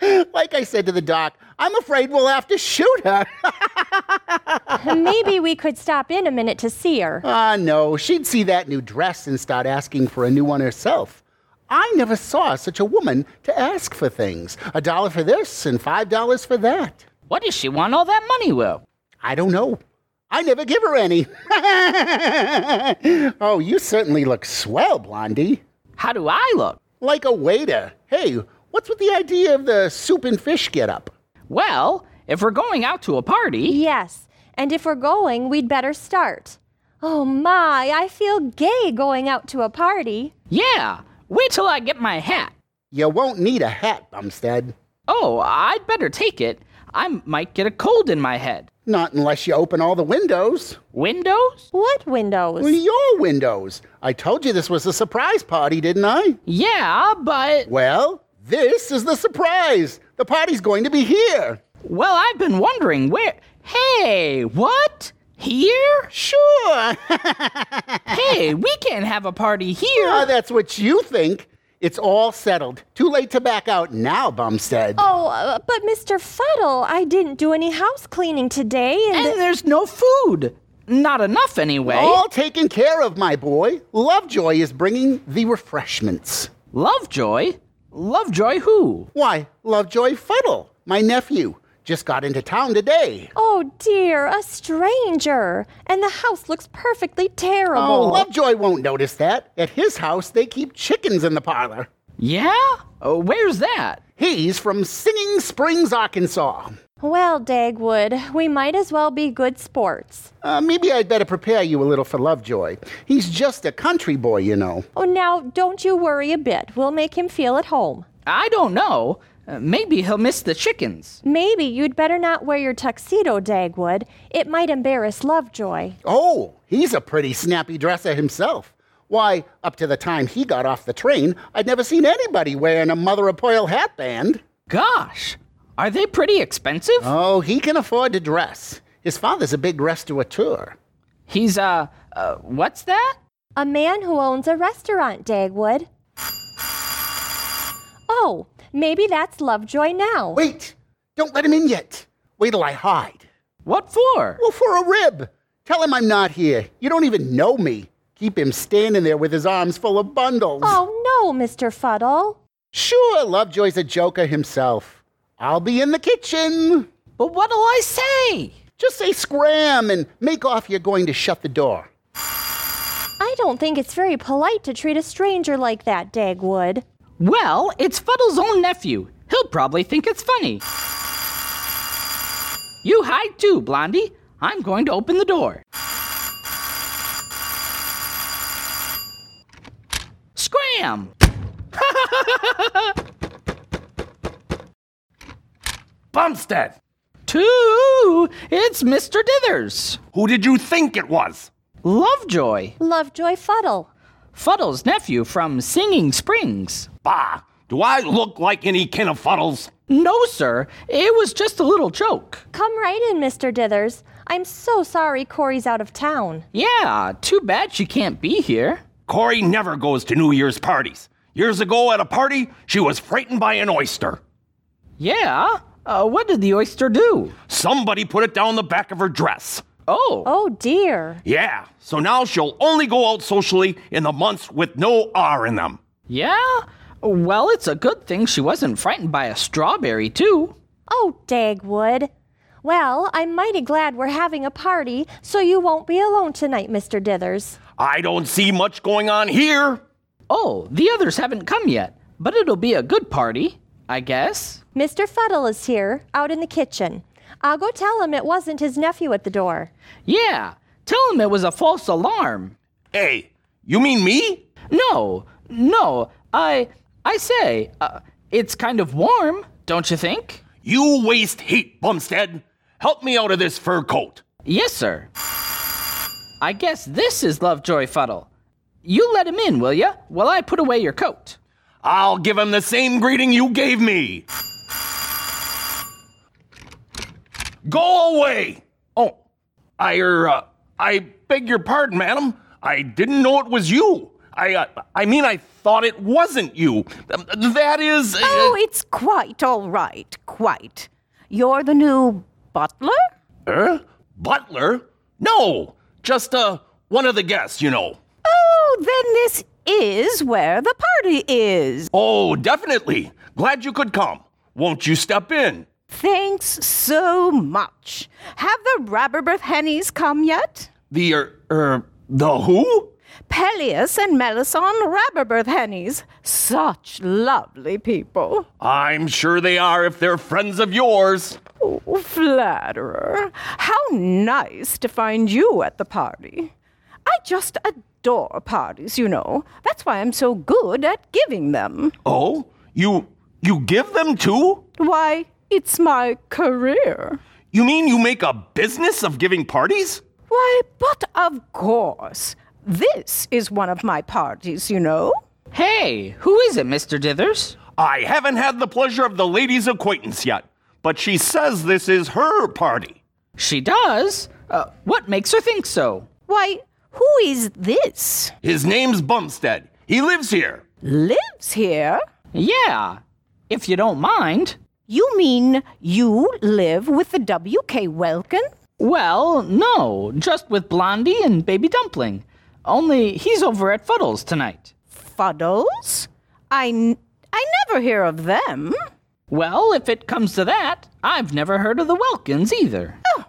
like 0.35 0.55
I 0.55 0.65
said 0.65 0.85
to 0.87 0.93
the 0.93 1.01
doc, 1.01 1.39
I'm 1.61 1.75
afraid 1.77 2.11
we'll 2.11 2.27
have 2.27 2.47
to 2.49 2.59
shoot 2.59 3.01
her. 3.05 3.25
Maybe 4.95 5.39
we 5.39 5.55
could 5.55 5.79
stop 5.79 6.11
in 6.11 6.27
a 6.27 6.31
minute 6.31 6.59
to 6.59 6.71
see 6.71 7.01
her. 7.01 7.21
Ah, 7.25 7.57
no, 7.57 7.97
she'd 7.97 8.27
see 8.27 8.43
that 8.45 8.69
new 8.69 8.81
dress 8.81 9.27
and 9.27 9.39
start 9.39 9.67
asking 9.67 10.09
for 10.09 10.25
a 10.25 10.31
new 10.31 10.45
one 10.45 10.61
herself. 10.61 11.23
I 11.71 11.93
never 11.97 12.17
saw 12.17 12.55
such 12.57 12.81
a 12.81 12.85
woman 12.85 13.27
to 13.45 13.57
ask 13.59 13.95
for 13.95 14.09
things. 14.09 14.57
A 14.75 14.81
dollar 14.81 15.11
for 15.11 15.23
this 15.23 15.67
and 15.67 15.81
five 15.81 16.09
dollars 16.09 16.45
for 16.45 16.57
that. 16.59 17.05
what 17.29 17.43
does 17.43 17.55
she 17.55 17.69
want 17.69 17.95
all 17.95 18.05
that 18.07 18.27
money 18.27 18.53
with? 18.53 18.81
I 19.23 19.35
don't 19.35 19.53
know. 19.53 19.79
I 20.31 20.43
never 20.43 20.65
give 20.65 20.83
her 20.83 20.95
any. 20.97 21.27
oh, 23.41 23.61
you 23.63 23.79
certainly 23.79 24.25
look 24.25 24.45
swell, 24.45 24.99
Blondie. 24.99 25.63
How 25.97 26.13
do 26.13 26.29
I 26.29 26.53
look? 26.57 26.81
Like 27.01 27.25
a 27.25 27.33
waiter. 27.33 27.93
Hey, 28.07 28.37
what's 28.71 28.89
with 28.89 28.99
the 28.99 29.13
idea 29.15 29.55
of 29.55 29.67
the 29.67 29.89
soup 29.89 30.25
and 30.25 30.41
fish 30.41 30.71
get 30.71 30.91
up? 30.91 31.11
Well, 31.49 32.05
if 32.27 32.43
we're 32.43 32.51
going 32.51 32.85
out 32.85 33.03
to 33.03 33.17
a 33.17 33.23
party, 33.23 33.61
Yes, 33.61 34.27
and 34.55 34.73
if 34.73 34.85
we're 34.85 34.97
going, 34.97 35.49
we'd 35.49 35.69
better 35.69 35.93
start. 35.93 36.59
Oh 37.01 37.25
my, 37.25 37.93
I 37.95 38.09
feel 38.09 38.41
gay 38.41 38.91
going 38.93 39.29
out 39.29 39.47
to 39.49 39.63
a 39.63 39.71
party. 39.71 40.35
yeah, 40.49 41.01
wait 41.29 41.53
till 41.53 41.67
I 41.69 41.79
get 41.81 42.01
my 42.01 42.19
hat. 42.19 42.53
You 42.91 43.09
won't 43.09 43.39
need 43.39 43.63
a 43.63 43.69
hat, 43.69 44.11
Bumstead. 44.11 44.75
Oh, 45.07 45.39
I'd 45.41 45.87
better 45.87 46.09
take 46.11 46.41
it. 46.41 46.61
I 46.93 47.21
might 47.25 47.55
get 47.55 47.67
a 47.67 47.71
cold 47.71 48.11
in 48.11 48.21
my 48.21 48.37
head. 48.37 48.71
Not 48.89 49.13
unless 49.13 49.47
you 49.47 49.53
open 49.53 49.83
all 49.83 49.95
the 49.95 50.03
windows. 50.03 50.79
Windows? 50.93 51.69
What 51.73 52.07
windows? 52.07 52.63
Well, 52.63 52.73
your 52.73 53.19
windows. 53.21 53.83
I 54.03 54.15
told 54.15 54.47
you 54.47 54.55
this 54.55 54.71
was 54.71 54.87
a 54.87 54.95
surprise 54.95 55.43
party, 55.43 55.83
didn't 55.83 56.07
I? 56.07 56.39
Yeah, 56.47 57.13
but. 57.23 57.69
Well, 57.69 58.23
this 58.47 58.91
is 58.91 59.05
the 59.05 59.15
surprise. 59.15 60.01
The 60.17 60.25
party's 60.25 60.63
going 60.63 60.85
to 60.85 60.91
be 60.91 61.05
here. 61.05 61.61
Well, 61.83 62.15
I've 62.15 62.39
been 62.39 62.59
wondering 62.59 63.11
where. 63.11 63.37
Hey, 63.63 64.47
what? 64.47 65.13
Here? 65.37 66.09
Sure. 66.11 66.95
Hey, 68.07 68.53
we 68.55 68.75
can't 68.81 69.05
have 69.05 69.25
a 69.27 69.33
party 69.33 69.73
here. 69.73 70.09
Ah, 70.09 70.25
that's 70.25 70.51
what 70.51 70.79
you 70.79 71.03
think. 71.03 71.48
It's 71.81 71.99
all 71.99 72.33
settled. 72.33 72.83
Too 72.95 73.09
late 73.09 73.31
to 73.31 73.41
back 73.41 73.69
out 73.69 73.95
now, 73.95 74.31
Bumstead. 74.33 74.97
Oh, 74.99 75.29
uh, 75.29 75.59
but 75.65 75.83
Mr. 75.85 76.21
Fuddle, 76.21 76.85
I 76.85 77.05
didn't 77.05 77.37
do 77.37 77.53
any 77.53 77.71
house 77.71 78.07
cleaning 78.07 78.49
today, 78.49 78.99
and, 79.11 79.27
And 79.29 79.41
there's 79.41 79.65
no 79.65 79.87
food. 79.87 80.57
Not 80.89 81.21
enough, 81.21 81.59
anyway. 81.59 81.95
All 81.95 82.29
taken 82.29 82.69
care 82.69 83.03
of, 83.03 83.17
my 83.17 83.37
boy. 83.37 83.81
Lovejoy 83.93 84.57
is 84.57 84.73
bringing 84.73 85.21
the 85.29 85.45
refreshments. 85.45 86.51
Lovejoy? 86.73 87.53
Lovejoy 87.93 88.59
who? 88.61 89.09
Why, 89.13 89.49
Lovejoy 89.63 90.17
Fuddle, 90.17 90.71
my 90.85 91.01
nephew, 91.01 91.55
just 91.89 92.05
got 92.05 92.23
into 92.23 92.43
town 92.43 92.75
today. 92.75 93.31
oh 93.35 93.73
dear, 93.79 94.27
a 94.27 94.43
stranger, 94.43 95.67
and 95.87 96.03
the 96.03 96.11
house 96.11 96.47
looks 96.47 96.69
perfectly 96.75 97.31
terrible. 97.31 97.81
Oh, 97.83 98.09
Lovejoy 98.09 98.57
won't 98.57 98.83
notice 98.83 99.15
that. 99.15 99.51
At 99.57 99.71
his 99.71 99.97
house, 99.97 100.29
they 100.29 100.45
keep 100.45 100.75
chickens 100.75 101.25
in 101.25 101.33
the 101.35 101.41
parlor. 101.41 101.89
Yeah? 102.19 102.55
Uh, 103.01 103.15
where's 103.15 103.59
that? 103.61 104.03
He's 104.17 104.59
from 104.59 104.85
Singing 104.85 105.41
Springs, 105.41 105.95
Arkansas. 105.95 106.69
Well, 107.01 107.41
Dagwood, 107.41 108.35
we 108.35 108.49
might 108.49 108.75
as 108.75 108.93
well 108.93 109.11
be 109.11 109.31
good 109.31 109.59
sports. 109.59 110.35
Uh, 110.43 110.61
maybe 110.61 110.93
I'd 110.93 111.09
better 111.09 111.25
prepare 111.25 111.63
you 111.63 111.83
a 111.83 111.89
little 111.89 112.05
for 112.05 112.19
Lovejoy. 112.19 112.77
He's 113.07 113.31
just 113.31 113.65
a 113.65 113.73
country 113.73 114.17
boy, 114.17 114.39
you 114.39 114.57
know. 114.57 114.85
Oh, 114.95 115.05
now 115.05 115.41
don't 115.41 115.83
you 115.87 115.97
worry 115.97 116.33
a 116.33 116.39
bit. 116.39 116.71
We'll 116.77 116.91
make 116.91 117.17
him 117.17 117.29
feel 117.31 117.57
at 117.57 117.67
home. 117.67 118.05
I 118.27 118.51
don't 118.51 118.75
know. 118.75 119.21
Uh, 119.49 119.59
maybe 119.61 120.03
he'll 120.03 120.19
miss 120.19 120.43
the 120.43 120.55
chickens. 120.55 121.23
Maybe 121.25 121.65
you'd 121.65 121.97
better 121.97 122.19
not 122.19 122.45
wear 122.45 122.59
your 122.59 122.75
tuxedo, 122.75 123.41
Dagwood. 123.41 124.03
It 124.31 124.47
might 124.47 124.69
embarrass 124.69 125.25
Lovejoy. 125.25 125.95
Oh, 126.05 126.57
he's 126.67 126.93
a 126.93 127.01
pretty 127.01 127.33
snappy 127.33 127.79
dresser 127.79 128.15
himself. 128.15 128.75
Why, 129.07 129.47
up 129.65 129.77
to 129.77 129.87
the 129.87 129.97
time 129.97 130.27
he 130.27 130.45
got 130.45 130.67
off 130.67 130.85
the 130.85 130.93
train, 130.93 131.35
I'd 131.55 131.67
never 131.67 131.83
seen 131.83 132.05
anybody 132.05 132.57
wearing 132.57 132.91
a 132.91 132.97
mother 132.97 133.27
of 133.27 133.39
pearl 133.39 133.69
hatband. 133.69 134.43
Gosh, 134.69 135.39
are 135.79 135.89
they 135.89 136.05
pretty 136.05 136.41
expensive? 136.43 136.99
Oh, 137.03 137.41
he 137.41 137.59
can 137.59 137.79
afford 137.79 138.13
to 138.13 138.21
dress. 138.21 138.83
His 139.01 139.17
father's 139.17 139.55
a 139.55 139.59
big 139.59 139.81
restaurateur. 139.81 140.77
He's, 141.25 141.57
uh, 141.57 141.87
uh, 142.15 142.35
what's 142.37 142.83
that? 142.83 143.17
A 143.57 143.65
man 143.65 144.03
who 144.03 144.19
owns 144.19 144.47
a 144.47 144.59
restaurant, 144.59 145.25
Dagwood. 145.25 145.87
Oh, 148.11 148.47
maybe 148.73 149.07
that's 149.07 149.41
Lovejoy 149.41 149.93
now. 149.93 150.33
Wait, 150.33 150.75
don't 151.17 151.35
let 151.35 151.45
him 151.45 151.53
in 151.53 151.69
yet. 151.69 152.07
Wait 152.39 152.51
till 152.51 152.65
I 152.65 152.73
hide. 152.73 153.27
What 153.65 153.93
for? 153.93 154.39
Well, 154.41 154.51
for 154.51 154.77
a 154.79 154.89
rib. 154.89 155.29
Tell 155.65 155.83
him 155.83 155.93
I'm 155.93 156.09
not 156.09 156.31
here. 156.31 156.67
You 156.81 156.89
don't 156.89 157.05
even 157.05 157.37
know 157.37 157.57
me. 157.57 157.91
Keep 158.15 158.39
him 158.39 158.53
standing 158.53 159.05
there 159.05 159.17
with 159.17 159.33
his 159.33 159.47
arms 159.47 159.77
full 159.77 159.99
of 159.99 160.15
bundles. 160.15 160.63
Oh, 160.65 161.23
no, 161.23 161.33
Mr. 161.33 161.73
Fuddle. 161.73 162.41
Sure, 162.73 163.25
Lovejoy's 163.25 163.77
a 163.77 163.85
joker 163.85 164.27
himself. 164.27 165.03
I'll 165.39 165.61
be 165.61 165.81
in 165.81 165.91
the 165.91 165.99
kitchen. 165.99 166.89
But 167.17 167.35
what'll 167.35 167.59
I 167.59 167.81
say? 167.83 168.53
Just 168.79 168.99
say 168.99 169.13
scram 169.13 169.91
and 169.91 170.07
make 170.21 170.45
off 170.45 170.71
you're 170.71 170.81
going 170.81 171.07
to 171.07 171.13
shut 171.13 171.43
the 171.43 171.49
door. 171.49 171.89
I 172.15 173.35
don't 173.37 173.61
think 173.61 173.79
it's 173.79 173.95
very 173.95 174.17
polite 174.17 174.65
to 174.65 174.73
treat 174.73 174.97
a 174.97 175.03
stranger 175.03 175.57
like 175.57 175.85
that, 175.85 176.13
Dagwood. 176.13 176.83
Well, 177.21 177.73
it's 177.79 177.99
Fuddle's 177.99 178.39
own 178.39 178.63
nephew. 178.63 179.09
He'll 179.29 179.49
probably 179.49 179.83
think 179.83 180.07
it's 180.07 180.23
funny. 180.23 180.61
You 182.85 183.03
hide 183.03 183.37
too, 183.39 183.61
Blondie. 183.61 184.13
I'm 184.41 184.63
going 184.63 184.87
to 184.87 184.93
open 184.93 185.19
the 185.19 185.25
door. 185.25 185.65
Scram! 190.37 191.09
Bumstead! 196.13 196.81
Two! 197.27 198.29
It's 198.51 198.85
Mr. 198.85 199.21
Dithers. 199.23 199.99
Who 200.15 200.29
did 200.29 200.45
you 200.45 200.57
think 200.57 200.97
it 200.97 201.09
was? 201.09 201.51
Lovejoy. 201.83 202.75
Lovejoy 202.79 203.35
Fuddle. 203.35 203.91
Fuddle's 204.39 204.87
nephew 204.87 205.25
from 205.25 205.61
Singing 205.61 206.13
Springs. 206.13 206.89
Bah! 207.03 207.41
Do 207.69 207.83
I 207.83 207.99
look 208.01 208.39
like 208.39 208.65
any 208.65 208.87
kin 208.87 209.09
of 209.09 209.21
fuddles? 209.21 209.71
No, 209.89 210.25
sir. 210.27 210.69
It 210.89 211.13
was 211.17 211.33
just 211.33 211.59
a 211.59 211.65
little 211.65 211.91
joke. 211.91 212.39
Come 212.53 212.79
right 212.79 213.03
in, 213.11 213.21
Mr. 213.21 213.53
Dithers. 213.53 214.05
I'm 214.29 214.45
so 214.45 214.85
sorry 214.85 215.25
Cora's 215.25 215.67
out 215.67 215.81
of 215.81 215.93
town. 215.93 216.45
Yeah, 216.53 217.15
too 217.21 217.41
bad 217.41 217.73
she 217.73 217.85
can't 217.85 218.21
be 218.21 218.41
here. 218.41 218.79
Corey 219.09 219.43
never 219.43 219.75
goes 219.77 220.05
to 220.05 220.15
New 220.15 220.31
Year's 220.31 220.61
parties. 220.61 221.09
Years 221.35 221.59
ago 221.59 221.91
at 221.91 221.99
a 221.99 222.05
party, 222.05 222.49
she 222.67 222.79
was 222.79 223.01
frightened 223.01 223.41
by 223.41 223.55
an 223.55 223.69
oyster. 223.69 224.21
Yeah? 224.99 225.59
Uh, 225.85 226.05
what 226.05 226.29
did 226.29 226.41
the 226.43 226.55
oyster 226.55 226.89
do? 226.89 227.33
Somebody 227.49 228.05
put 228.05 228.23
it 228.23 228.35
down 228.35 228.55
the 228.55 228.63
back 228.63 228.93
of 228.93 229.01
her 229.01 229.09
dress. 229.09 229.65
Oh. 229.89 230.23
Oh, 230.27 230.51
dear. 230.51 231.17
Yeah, 231.25 231.67
so 231.79 231.99
now 231.99 232.27
she'll 232.27 232.57
only 232.61 232.87
go 232.87 233.11
out 233.11 233.23
socially 233.23 233.77
in 233.91 234.03
the 234.03 234.13
months 234.13 234.51
with 234.51 234.77
no 234.77 235.11
R 235.15 235.47
in 235.47 235.55
them. 235.55 235.79
Yeah? 236.07 236.61
Well, 237.01 237.49
it's 237.49 237.67
a 237.67 237.75
good 237.75 238.07
thing 238.07 238.27
she 238.27 238.43
wasn't 238.43 238.79
frightened 238.79 239.11
by 239.11 239.27
a 239.27 239.35
strawberry, 239.37 240.11
too. 240.11 240.55
Oh, 240.91 241.17
Dagwood. 241.27 242.11
Well, 242.63 243.09
I'm 243.15 243.35
mighty 243.35 243.63
glad 243.63 243.97
we're 243.97 244.09
having 244.09 244.45
a 244.45 244.51
party, 244.51 245.07
so 245.23 245.41
you 245.41 245.59
won't 245.59 245.87
be 245.87 245.99
alone 245.99 246.35
tonight, 246.35 246.69
Mr. 246.69 247.03
Dithers. 247.03 247.57
I 247.79 248.03
don't 248.03 248.29
see 248.29 248.53
much 248.53 248.83
going 248.83 249.09
on 249.09 249.29
here. 249.29 249.81
Oh, 250.29 250.69
the 250.71 250.91
others 250.91 251.17
haven't 251.17 251.47
come 251.47 251.69
yet, 251.69 251.99
but 252.21 252.35
it'll 252.35 252.57
be 252.57 252.75
a 252.75 252.83
good 252.83 253.11
party, 253.11 253.59
I 253.89 254.01
guess. 254.01 254.65
Mr. 254.77 255.09
Fuddle 255.09 255.47
is 255.47 255.65
here, 255.65 256.03
out 256.13 256.31
in 256.31 256.41
the 256.41 256.47
kitchen. 256.47 257.05
I'll 257.41 257.59
go 257.59 257.71
tell 257.71 258.03
him 258.03 258.15
it 258.15 258.25
wasn't 258.25 258.61
his 258.61 258.77
nephew 258.79 259.13
at 259.13 259.25
the 259.25 259.31
door. 259.31 259.71
Yeah, 260.05 260.55
tell 260.87 261.11
him 261.11 261.21
it 261.21 261.31
was 261.31 261.45
a 261.45 261.53
false 261.53 261.89
alarm. 261.89 262.57
Hey, 262.93 263.31
you 263.65 263.81
mean 263.81 264.05
me? 264.05 264.47
No, 264.71 265.25
no, 265.49 266.11
I, 266.33 266.69
I 267.05 267.17
say, 267.17 267.71
uh, 267.81 268.01
it's 268.31 268.55
kind 268.55 268.81
of 268.81 268.95
warm, 268.95 269.47
don't 269.67 269.91
you 269.91 269.97
think? 269.97 270.45
You 270.63 271.05
waste 271.07 271.41
heat, 271.41 271.81
Bumstead. 271.81 272.43
Help 272.79 273.03
me 273.03 273.17
out 273.17 273.31
of 273.31 273.39
this 273.39 273.59
fur 273.59 273.83
coat. 273.83 274.23
Yes, 274.45 274.73
sir. 274.73 275.09
I 276.41 276.53
guess 276.57 276.85
this 276.85 277.25
is 277.25 277.43
Lovejoy 277.43 277.87
Fuddle. 277.87 278.29
You 278.83 279.13
let 279.13 279.27
him 279.27 279.35
in, 279.37 279.59
will 279.59 279.73
ya, 279.73 279.95
while 280.09 280.29
I 280.29 280.41
put 280.41 280.61
away 280.61 280.79
your 280.79 280.93
coat. 280.93 281.37
I'll 281.83 282.19
give 282.19 282.39
him 282.39 282.51
the 282.51 282.61
same 282.63 283.01
greeting 283.01 283.33
you 283.33 283.51
gave 283.51 283.81
me. 283.81 284.27
Go 287.69 288.17
away! 288.19 288.63
Oh, 288.97 289.17
I, 289.79 289.99
er, 289.99 290.29
uh, 290.29 290.45
I 290.79 291.01
beg 291.29 291.49
your 291.49 291.59
pardon, 291.59 291.99
madam. 291.99 292.37
I 292.63 292.83
didn't 292.83 293.23
know 293.23 293.41
it 293.41 293.47
was 293.49 293.71
you. 293.71 294.11
I, 294.35 294.55
uh, 294.55 294.67
I 294.95 295.05
mean, 295.05 295.25
I 295.25 295.37
thought 295.39 295.85
it 295.85 295.99
wasn't 296.01 296.55
you. 296.57 296.85
Um, 297.13 297.25
That 297.55 297.81
is. 297.81 298.15
uh, 298.15 298.19
Oh, 298.23 298.57
it's 298.59 298.83
quite 298.83 299.43
all 299.43 299.69
right, 299.71 300.17
quite. 300.27 300.89
You're 301.29 301.63
the 301.65 301.75
new 301.75 302.25
butler? 302.53 302.93
Er? 303.49 303.85
Butler? 304.17 304.83
No, 305.21 305.75
just, 306.03 306.35
uh, 306.35 306.59
one 306.89 307.07
of 307.07 307.15
the 307.15 307.23
guests, 307.23 307.61
you 307.61 307.71
know. 307.71 307.99
Oh, 308.27 308.77
then 308.81 309.15
this 309.15 309.45
is 309.67 310.23
where 310.25 310.61
the 310.63 310.75
party 311.03 311.25
is. 311.29 311.89
Oh, 311.93 312.35
definitely. 312.37 313.11
Glad 313.37 313.65
you 313.65 313.73
could 313.73 313.93
come. 313.93 314.23
Won't 314.55 314.87
you 314.87 314.95
step 314.97 315.31
in? 315.33 315.67
Thanks 315.99 316.65
so 316.65 317.33
much. 317.33 318.09
Have 318.37 318.61
the 318.63 318.85
Rabberberth 318.85 319.41
Hennies 319.41 319.93
come 319.93 320.23
yet? 320.23 320.71
The, 320.93 321.13
er, 321.13 321.41
er, 321.51 321.87
the 322.09 322.39
who? 322.39 322.91
Peleus 323.29 323.99
and 323.99 324.17
Melisson 324.17 324.73
Rabberberth 324.87 325.47
Hennies. 325.47 326.05
Such 326.23 327.03
lovely 327.03 327.79
people. 327.79 328.47
I'm 328.61 329.09
sure 329.09 329.41
they 329.41 329.59
are 329.59 329.85
if 329.85 329.99
they're 329.99 330.19
friends 330.19 330.61
of 330.61 330.73
yours. 330.73 331.39
Oh, 331.61 331.81
flatterer. 332.01 333.33
How 333.35 333.81
nice 333.91 334.79
to 334.79 334.89
find 334.89 335.29
you 335.29 335.63
at 335.63 335.79
the 335.79 335.85
party. 335.85 336.55
I 337.07 337.17
just 337.25 337.59
adore 337.65 338.41
parties, 338.45 338.99
you 338.99 339.09
know. 339.09 339.45
That's 339.65 339.85
why 339.85 340.01
I'm 340.01 340.13
so 340.13 340.37
good 340.37 340.85
at 340.85 341.11
giving 341.11 341.51
them. 341.51 341.91
Oh, 342.07 342.47
you 342.73 343.09
you 343.41 343.61
give 343.61 343.93
them 343.95 344.17
too? 344.17 344.63
Why, 344.77 345.25
it's 345.51 345.79
my 345.79 346.17
career. 346.31 347.19
You 347.51 347.65
mean 347.65 347.89
you 347.89 347.99
make 347.99 348.23
a 348.23 348.45
business 348.55 349.03
of 349.03 349.19
giving 349.19 349.45
parties? 349.45 350.03
Why, 350.29 350.61
but 350.79 351.05
of 351.15 351.53
course. 351.53 352.37
This 352.67 353.27
is 353.31 353.51
one 353.51 353.71
of 353.71 353.83
my 353.83 354.03
parties, 354.03 354.71
you 354.71 354.79
know. 354.79 355.13
Hey, 355.53 356.11
who 356.19 356.39
is 356.41 356.59
it, 356.59 356.67
Mr. 356.67 357.01
Dithers? 357.01 357.57
I 357.79 358.01
haven't 358.01 358.37
had 358.37 358.59
the 358.59 358.69
pleasure 358.69 359.07
of 359.07 359.17
the 359.17 359.27
lady's 359.27 359.67
acquaintance 359.67 360.27
yet, 360.27 360.45
but 360.83 360.99
she 360.99 361.17
says 361.17 361.65
this 361.65 361.89
is 361.89 362.09
her 362.09 362.49
party. 362.49 363.03
She 363.37 363.61
does? 363.61 364.29
Uh, 364.51 364.67
what 364.85 365.09
makes 365.09 365.33
her 365.33 365.41
think 365.41 365.65
so? 365.65 366.07
Why, 366.27 366.59
who 366.91 367.07
is 367.25 367.51
this? 367.57 368.33
His 368.43 368.67
name's 368.67 369.01
Bumstead. 369.01 369.69
He 369.87 370.03
lives 370.03 370.29
here. 370.29 370.65
Lives 370.83 371.53
here? 371.53 372.01
Yeah, 372.33 372.99
if 373.49 373.69
you 373.69 373.77
don't 373.77 374.01
mind. 374.01 374.57
You 374.91 375.07
mean 375.19 375.63
you 375.81 376.31
live 376.41 376.89
with 376.89 377.11
the 377.11 377.19
W.K. 377.19 377.89
Welkin? 377.89 378.41
Well, 378.79 379.43
no, 379.43 380.13
just 380.17 380.49
with 380.49 380.71
Blondie 380.71 381.23
and 381.23 381.45
Baby 381.45 381.69
Dumpling. 381.69 382.25
Only 382.65 383.19
he's 383.19 383.43
over 383.43 383.71
at 383.71 383.87
Fuddles 383.87 384.25
tonight. 384.25 384.73
Fuddles? 384.91 386.09
I, 386.51 386.69
n- 386.69 386.97
I 387.35 387.45
never 387.69 387.83
hear 387.83 388.03
of 388.03 388.25
them. 388.25 388.73
Well, 389.29 389.75
if 389.75 389.91
it 389.91 390.07
comes 390.07 390.35
to 390.37 390.47
that, 390.47 390.89
I've 391.05 391.35
never 391.35 391.59
heard 391.59 391.81
of 391.81 391.87
the 391.87 391.95
Welkins 391.95 392.51
either. 392.51 392.99
Oh, 393.19 393.27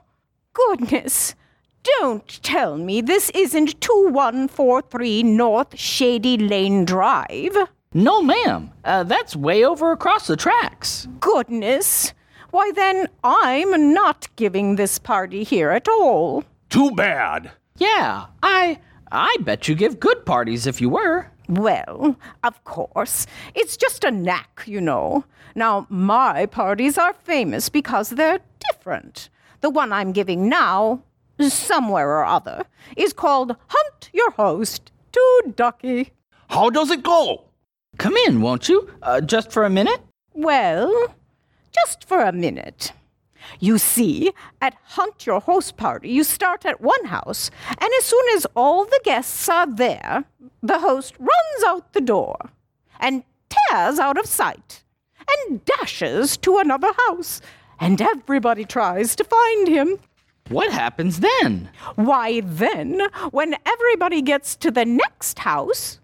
goodness. 0.53 1.35
Don't 1.99 2.41
tell 2.41 2.77
me 2.77 3.01
this 3.01 3.29
isn't 3.31 3.81
2143 3.81 5.23
North 5.23 5.77
Shady 5.77 6.37
Lane 6.37 6.85
Drive. 6.85 7.57
No, 7.93 8.21
ma'am. 8.21 8.71
Uh, 8.85 9.03
that's 9.03 9.35
way 9.35 9.65
over 9.65 9.91
across 9.91 10.27
the 10.27 10.37
tracks. 10.37 11.07
Goodness. 11.19 12.13
Why 12.51 12.71
then, 12.75 13.07
I'm 13.23 13.93
not 13.93 14.27
giving 14.35 14.75
this 14.75 14.99
party 14.99 15.43
here 15.43 15.71
at 15.71 15.87
all. 15.87 16.43
Too 16.69 16.91
bad. 16.91 17.51
Yeah, 17.77 18.27
I 18.43 18.79
I 19.11 19.35
bet 19.41 19.67
you 19.67 19.73
give 19.73 19.99
good 19.99 20.23
parties 20.23 20.67
if 20.67 20.79
you 20.79 20.89
were. 20.89 21.31
Well, 21.47 22.15
of 22.43 22.63
course. 22.63 23.25
It's 23.55 23.75
just 23.75 24.03
a 24.03 24.11
knack, 24.11 24.63
you 24.67 24.81
know. 24.81 25.25
Now, 25.55 25.87
my 25.89 26.45
parties 26.45 26.95
are 26.99 27.13
famous 27.13 27.69
because 27.69 28.11
they're 28.11 28.39
different. 28.71 29.29
The 29.61 29.71
one 29.71 29.91
I'm 29.91 30.11
giving 30.11 30.47
now, 30.47 31.01
somewhere 31.39 32.09
or 32.09 32.25
other, 32.25 32.65
is 32.95 33.13
called 33.13 33.55
Hunt 33.67 34.09
Your 34.13 34.29
Host 34.31 34.91
to 35.13 35.53
Ducky. 35.55 36.11
How 36.49 36.69
does 36.69 36.91
it 36.91 37.01
go? 37.01 37.45
Come 37.99 38.15
in, 38.15 38.39
won't 38.39 38.69
you? 38.69 38.89
Uh, 39.01 39.19
just 39.19 39.51
for 39.51 39.65
a 39.65 39.69
minute? 39.69 39.99
Well, 40.33 41.13
just 41.73 42.05
for 42.05 42.21
a 42.21 42.31
minute. 42.31 42.93
You 43.59 43.77
see, 43.77 44.31
at 44.61 44.77
Hunt 44.83 45.25
Your 45.25 45.41
Host 45.41 45.75
Party, 45.75 46.07
you 46.09 46.23
start 46.23 46.65
at 46.65 46.79
one 46.79 47.05
house, 47.05 47.51
and 47.67 47.89
as 47.99 48.05
soon 48.05 48.23
as 48.35 48.47
all 48.55 48.85
the 48.85 49.01
guests 49.03 49.49
are 49.49 49.67
there, 49.67 50.23
the 50.63 50.79
host 50.79 51.13
runs 51.19 51.63
out 51.67 51.91
the 51.91 51.99
door 51.99 52.37
and 53.01 53.23
tears 53.49 53.99
out 53.99 54.17
of 54.17 54.25
sight 54.25 54.85
and 55.29 55.65
dashes 55.65 56.37
to 56.37 56.57
another 56.57 56.93
house, 57.07 57.41
and 57.81 58.01
everybody 58.01 58.63
tries 58.63 59.13
to 59.17 59.25
find 59.25 59.67
him. 59.67 59.99
What 60.47 60.71
happens 60.71 61.19
then? 61.19 61.69
Why, 61.95 62.39
then, 62.45 63.09
when 63.31 63.55
everybody 63.65 64.21
gets 64.21 64.55
to 64.55 64.71
the 64.71 64.85
next 64.85 65.39
house, 65.39 65.99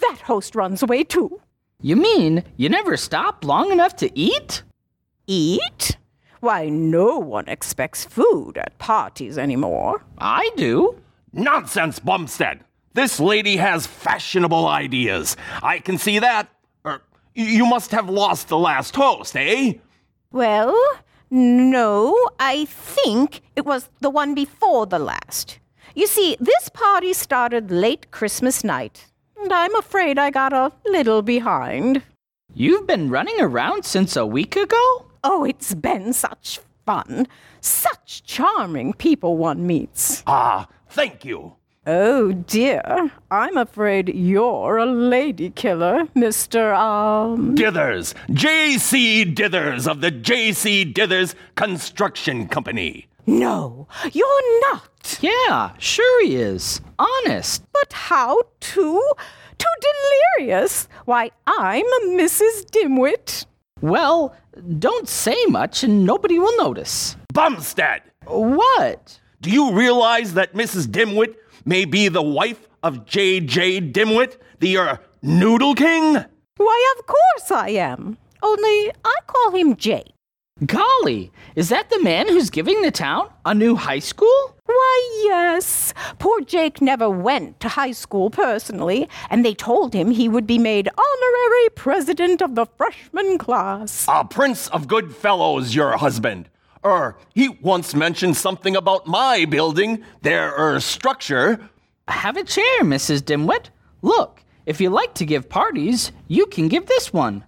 that 0.00 0.20
host 0.24 0.54
runs 0.54 0.82
away 0.82 1.04
too. 1.04 1.40
You 1.80 1.96
mean 1.96 2.44
you 2.56 2.68
never 2.68 2.96
stop 2.96 3.44
long 3.44 3.70
enough 3.70 3.96
to 3.96 4.18
eat? 4.18 4.62
Eat? 5.26 5.96
Why, 6.40 6.68
no 6.68 7.18
one 7.18 7.48
expects 7.48 8.04
food 8.04 8.58
at 8.58 8.78
parties 8.78 9.38
anymore. 9.38 10.04
I 10.18 10.50
do. 10.56 11.00
Nonsense, 11.32 11.98
Bumstead. 11.98 12.60
This 12.92 13.18
lady 13.18 13.56
has 13.56 13.86
fashionable 13.86 14.68
ideas. 14.68 15.36
I 15.62 15.78
can 15.78 15.98
see 15.98 16.18
that. 16.18 16.48
Er, 16.86 17.00
you 17.34 17.66
must 17.66 17.90
have 17.90 18.08
lost 18.08 18.48
the 18.48 18.58
last 18.58 18.94
host, 18.94 19.36
eh? 19.36 19.74
Well, 20.30 20.76
no, 21.30 22.16
I 22.38 22.66
think 22.66 23.40
it 23.56 23.64
was 23.64 23.88
the 24.00 24.10
one 24.10 24.34
before 24.34 24.86
the 24.86 24.98
last. 24.98 25.58
You 25.94 26.06
see, 26.06 26.36
this 26.38 26.68
party 26.68 27.12
started 27.12 27.70
late 27.70 28.10
Christmas 28.10 28.62
night, 28.62 29.06
and 29.40 29.52
I'm 29.52 29.74
afraid 29.76 30.18
I 30.18 30.30
got 30.30 30.52
a 30.52 30.72
little 30.86 31.22
behind. 31.22 32.02
You've 32.54 32.86
been 32.86 33.10
running 33.10 33.40
around 33.40 33.84
since 33.84 34.16
a 34.16 34.26
week 34.26 34.56
ago? 34.56 35.06
Oh, 35.22 35.44
it's 35.44 35.74
been 35.74 36.12
such 36.12 36.60
fun. 36.86 37.26
Such 37.60 38.22
charming 38.24 38.92
people 38.92 39.36
one 39.36 39.66
meets. 39.66 40.22
Ah, 40.26 40.68
thank 40.88 41.24
you. 41.24 41.56
Oh 41.86 42.32
dear, 42.32 43.10
I'm 43.30 43.58
afraid 43.58 44.08
you're 44.14 44.78
a 44.78 44.86
lady 44.86 45.50
killer, 45.50 46.06
Mr. 46.16 46.74
Um. 46.74 47.54
Dithers, 47.54 48.14
J.C. 48.32 49.26
Dithers 49.26 49.86
of 49.86 50.00
the 50.00 50.10
J.C. 50.10 50.90
Dithers 50.90 51.34
Construction 51.56 52.48
Company. 52.48 53.06
No, 53.26 53.88
you're 54.12 54.60
not. 54.72 55.18
Yeah, 55.20 55.72
sure 55.78 56.24
he 56.24 56.36
is. 56.36 56.80
Honest. 56.98 57.62
But 57.72 57.92
how 57.92 58.42
too? 58.60 59.02
Too 59.58 59.66
delirious. 60.38 60.88
Why, 61.04 61.30
I'm 61.46 61.84
Mrs. 62.18 62.64
Dimwit. 62.70 63.46
Well, 63.80 64.34
don't 64.78 65.08
say 65.08 65.36
much 65.46 65.84
and 65.84 66.04
nobody 66.04 66.38
will 66.38 66.56
notice. 66.58 67.16
Bumstead, 67.32 68.02
What? 68.26 69.20
do 69.40 69.50
you 69.50 69.72
realize 69.72 70.34
that 70.34 70.54
Mrs. 70.54 70.86
Dimwit 70.86 71.34
may 71.64 71.84
be 71.84 72.08
the 72.08 72.22
wife 72.22 72.68
of 72.82 73.04
J.J. 73.04 73.80
Dimwit, 73.92 74.36
the 74.60 74.76
uh, 74.78 74.96
Noodle 75.22 75.74
King? 75.74 76.24
Why, 76.56 76.94
of 76.98 77.06
course 77.06 77.50
I 77.50 77.70
am. 77.70 78.16
Only 78.42 78.90
I 79.04 79.14
call 79.26 79.50
him 79.54 79.76
Jake. 79.76 80.13
Golly, 80.64 81.32
is 81.56 81.68
that 81.70 81.90
the 81.90 82.00
man 82.00 82.28
who's 82.28 82.48
giving 82.48 82.80
the 82.82 82.92
town 82.92 83.28
a 83.44 83.52
new 83.52 83.74
high 83.74 83.98
school? 83.98 84.54
Why, 84.64 85.24
yes. 85.24 85.92
Poor 86.20 86.40
Jake 86.42 86.80
never 86.80 87.10
went 87.10 87.58
to 87.58 87.68
high 87.68 87.90
school 87.90 88.30
personally, 88.30 89.08
and 89.30 89.44
they 89.44 89.52
told 89.52 89.92
him 89.92 90.12
he 90.12 90.28
would 90.28 90.46
be 90.46 90.60
made 90.60 90.88
honorary 90.96 91.70
president 91.74 92.40
of 92.40 92.54
the 92.54 92.66
freshman 92.76 93.36
class. 93.36 94.06
A 94.08 94.24
prince 94.24 94.68
of 94.68 94.86
good 94.86 95.16
fellows, 95.16 95.74
your 95.74 95.96
husband. 95.96 96.48
Er, 96.84 97.16
he 97.34 97.48
once 97.60 97.92
mentioned 97.92 98.36
something 98.36 98.76
about 98.76 99.08
my 99.08 99.46
building, 99.46 100.04
their 100.22 100.54
er, 100.56 100.78
structure. 100.78 101.68
Have 102.06 102.36
a 102.36 102.44
chair, 102.44 102.82
Mrs. 102.82 103.22
Dimwit. 103.22 103.70
Look, 104.02 104.44
if 104.66 104.80
you 104.80 104.88
like 104.88 105.14
to 105.14 105.26
give 105.26 105.48
parties, 105.48 106.12
you 106.28 106.46
can 106.46 106.68
give 106.68 106.86
this 106.86 107.12
one. 107.12 107.44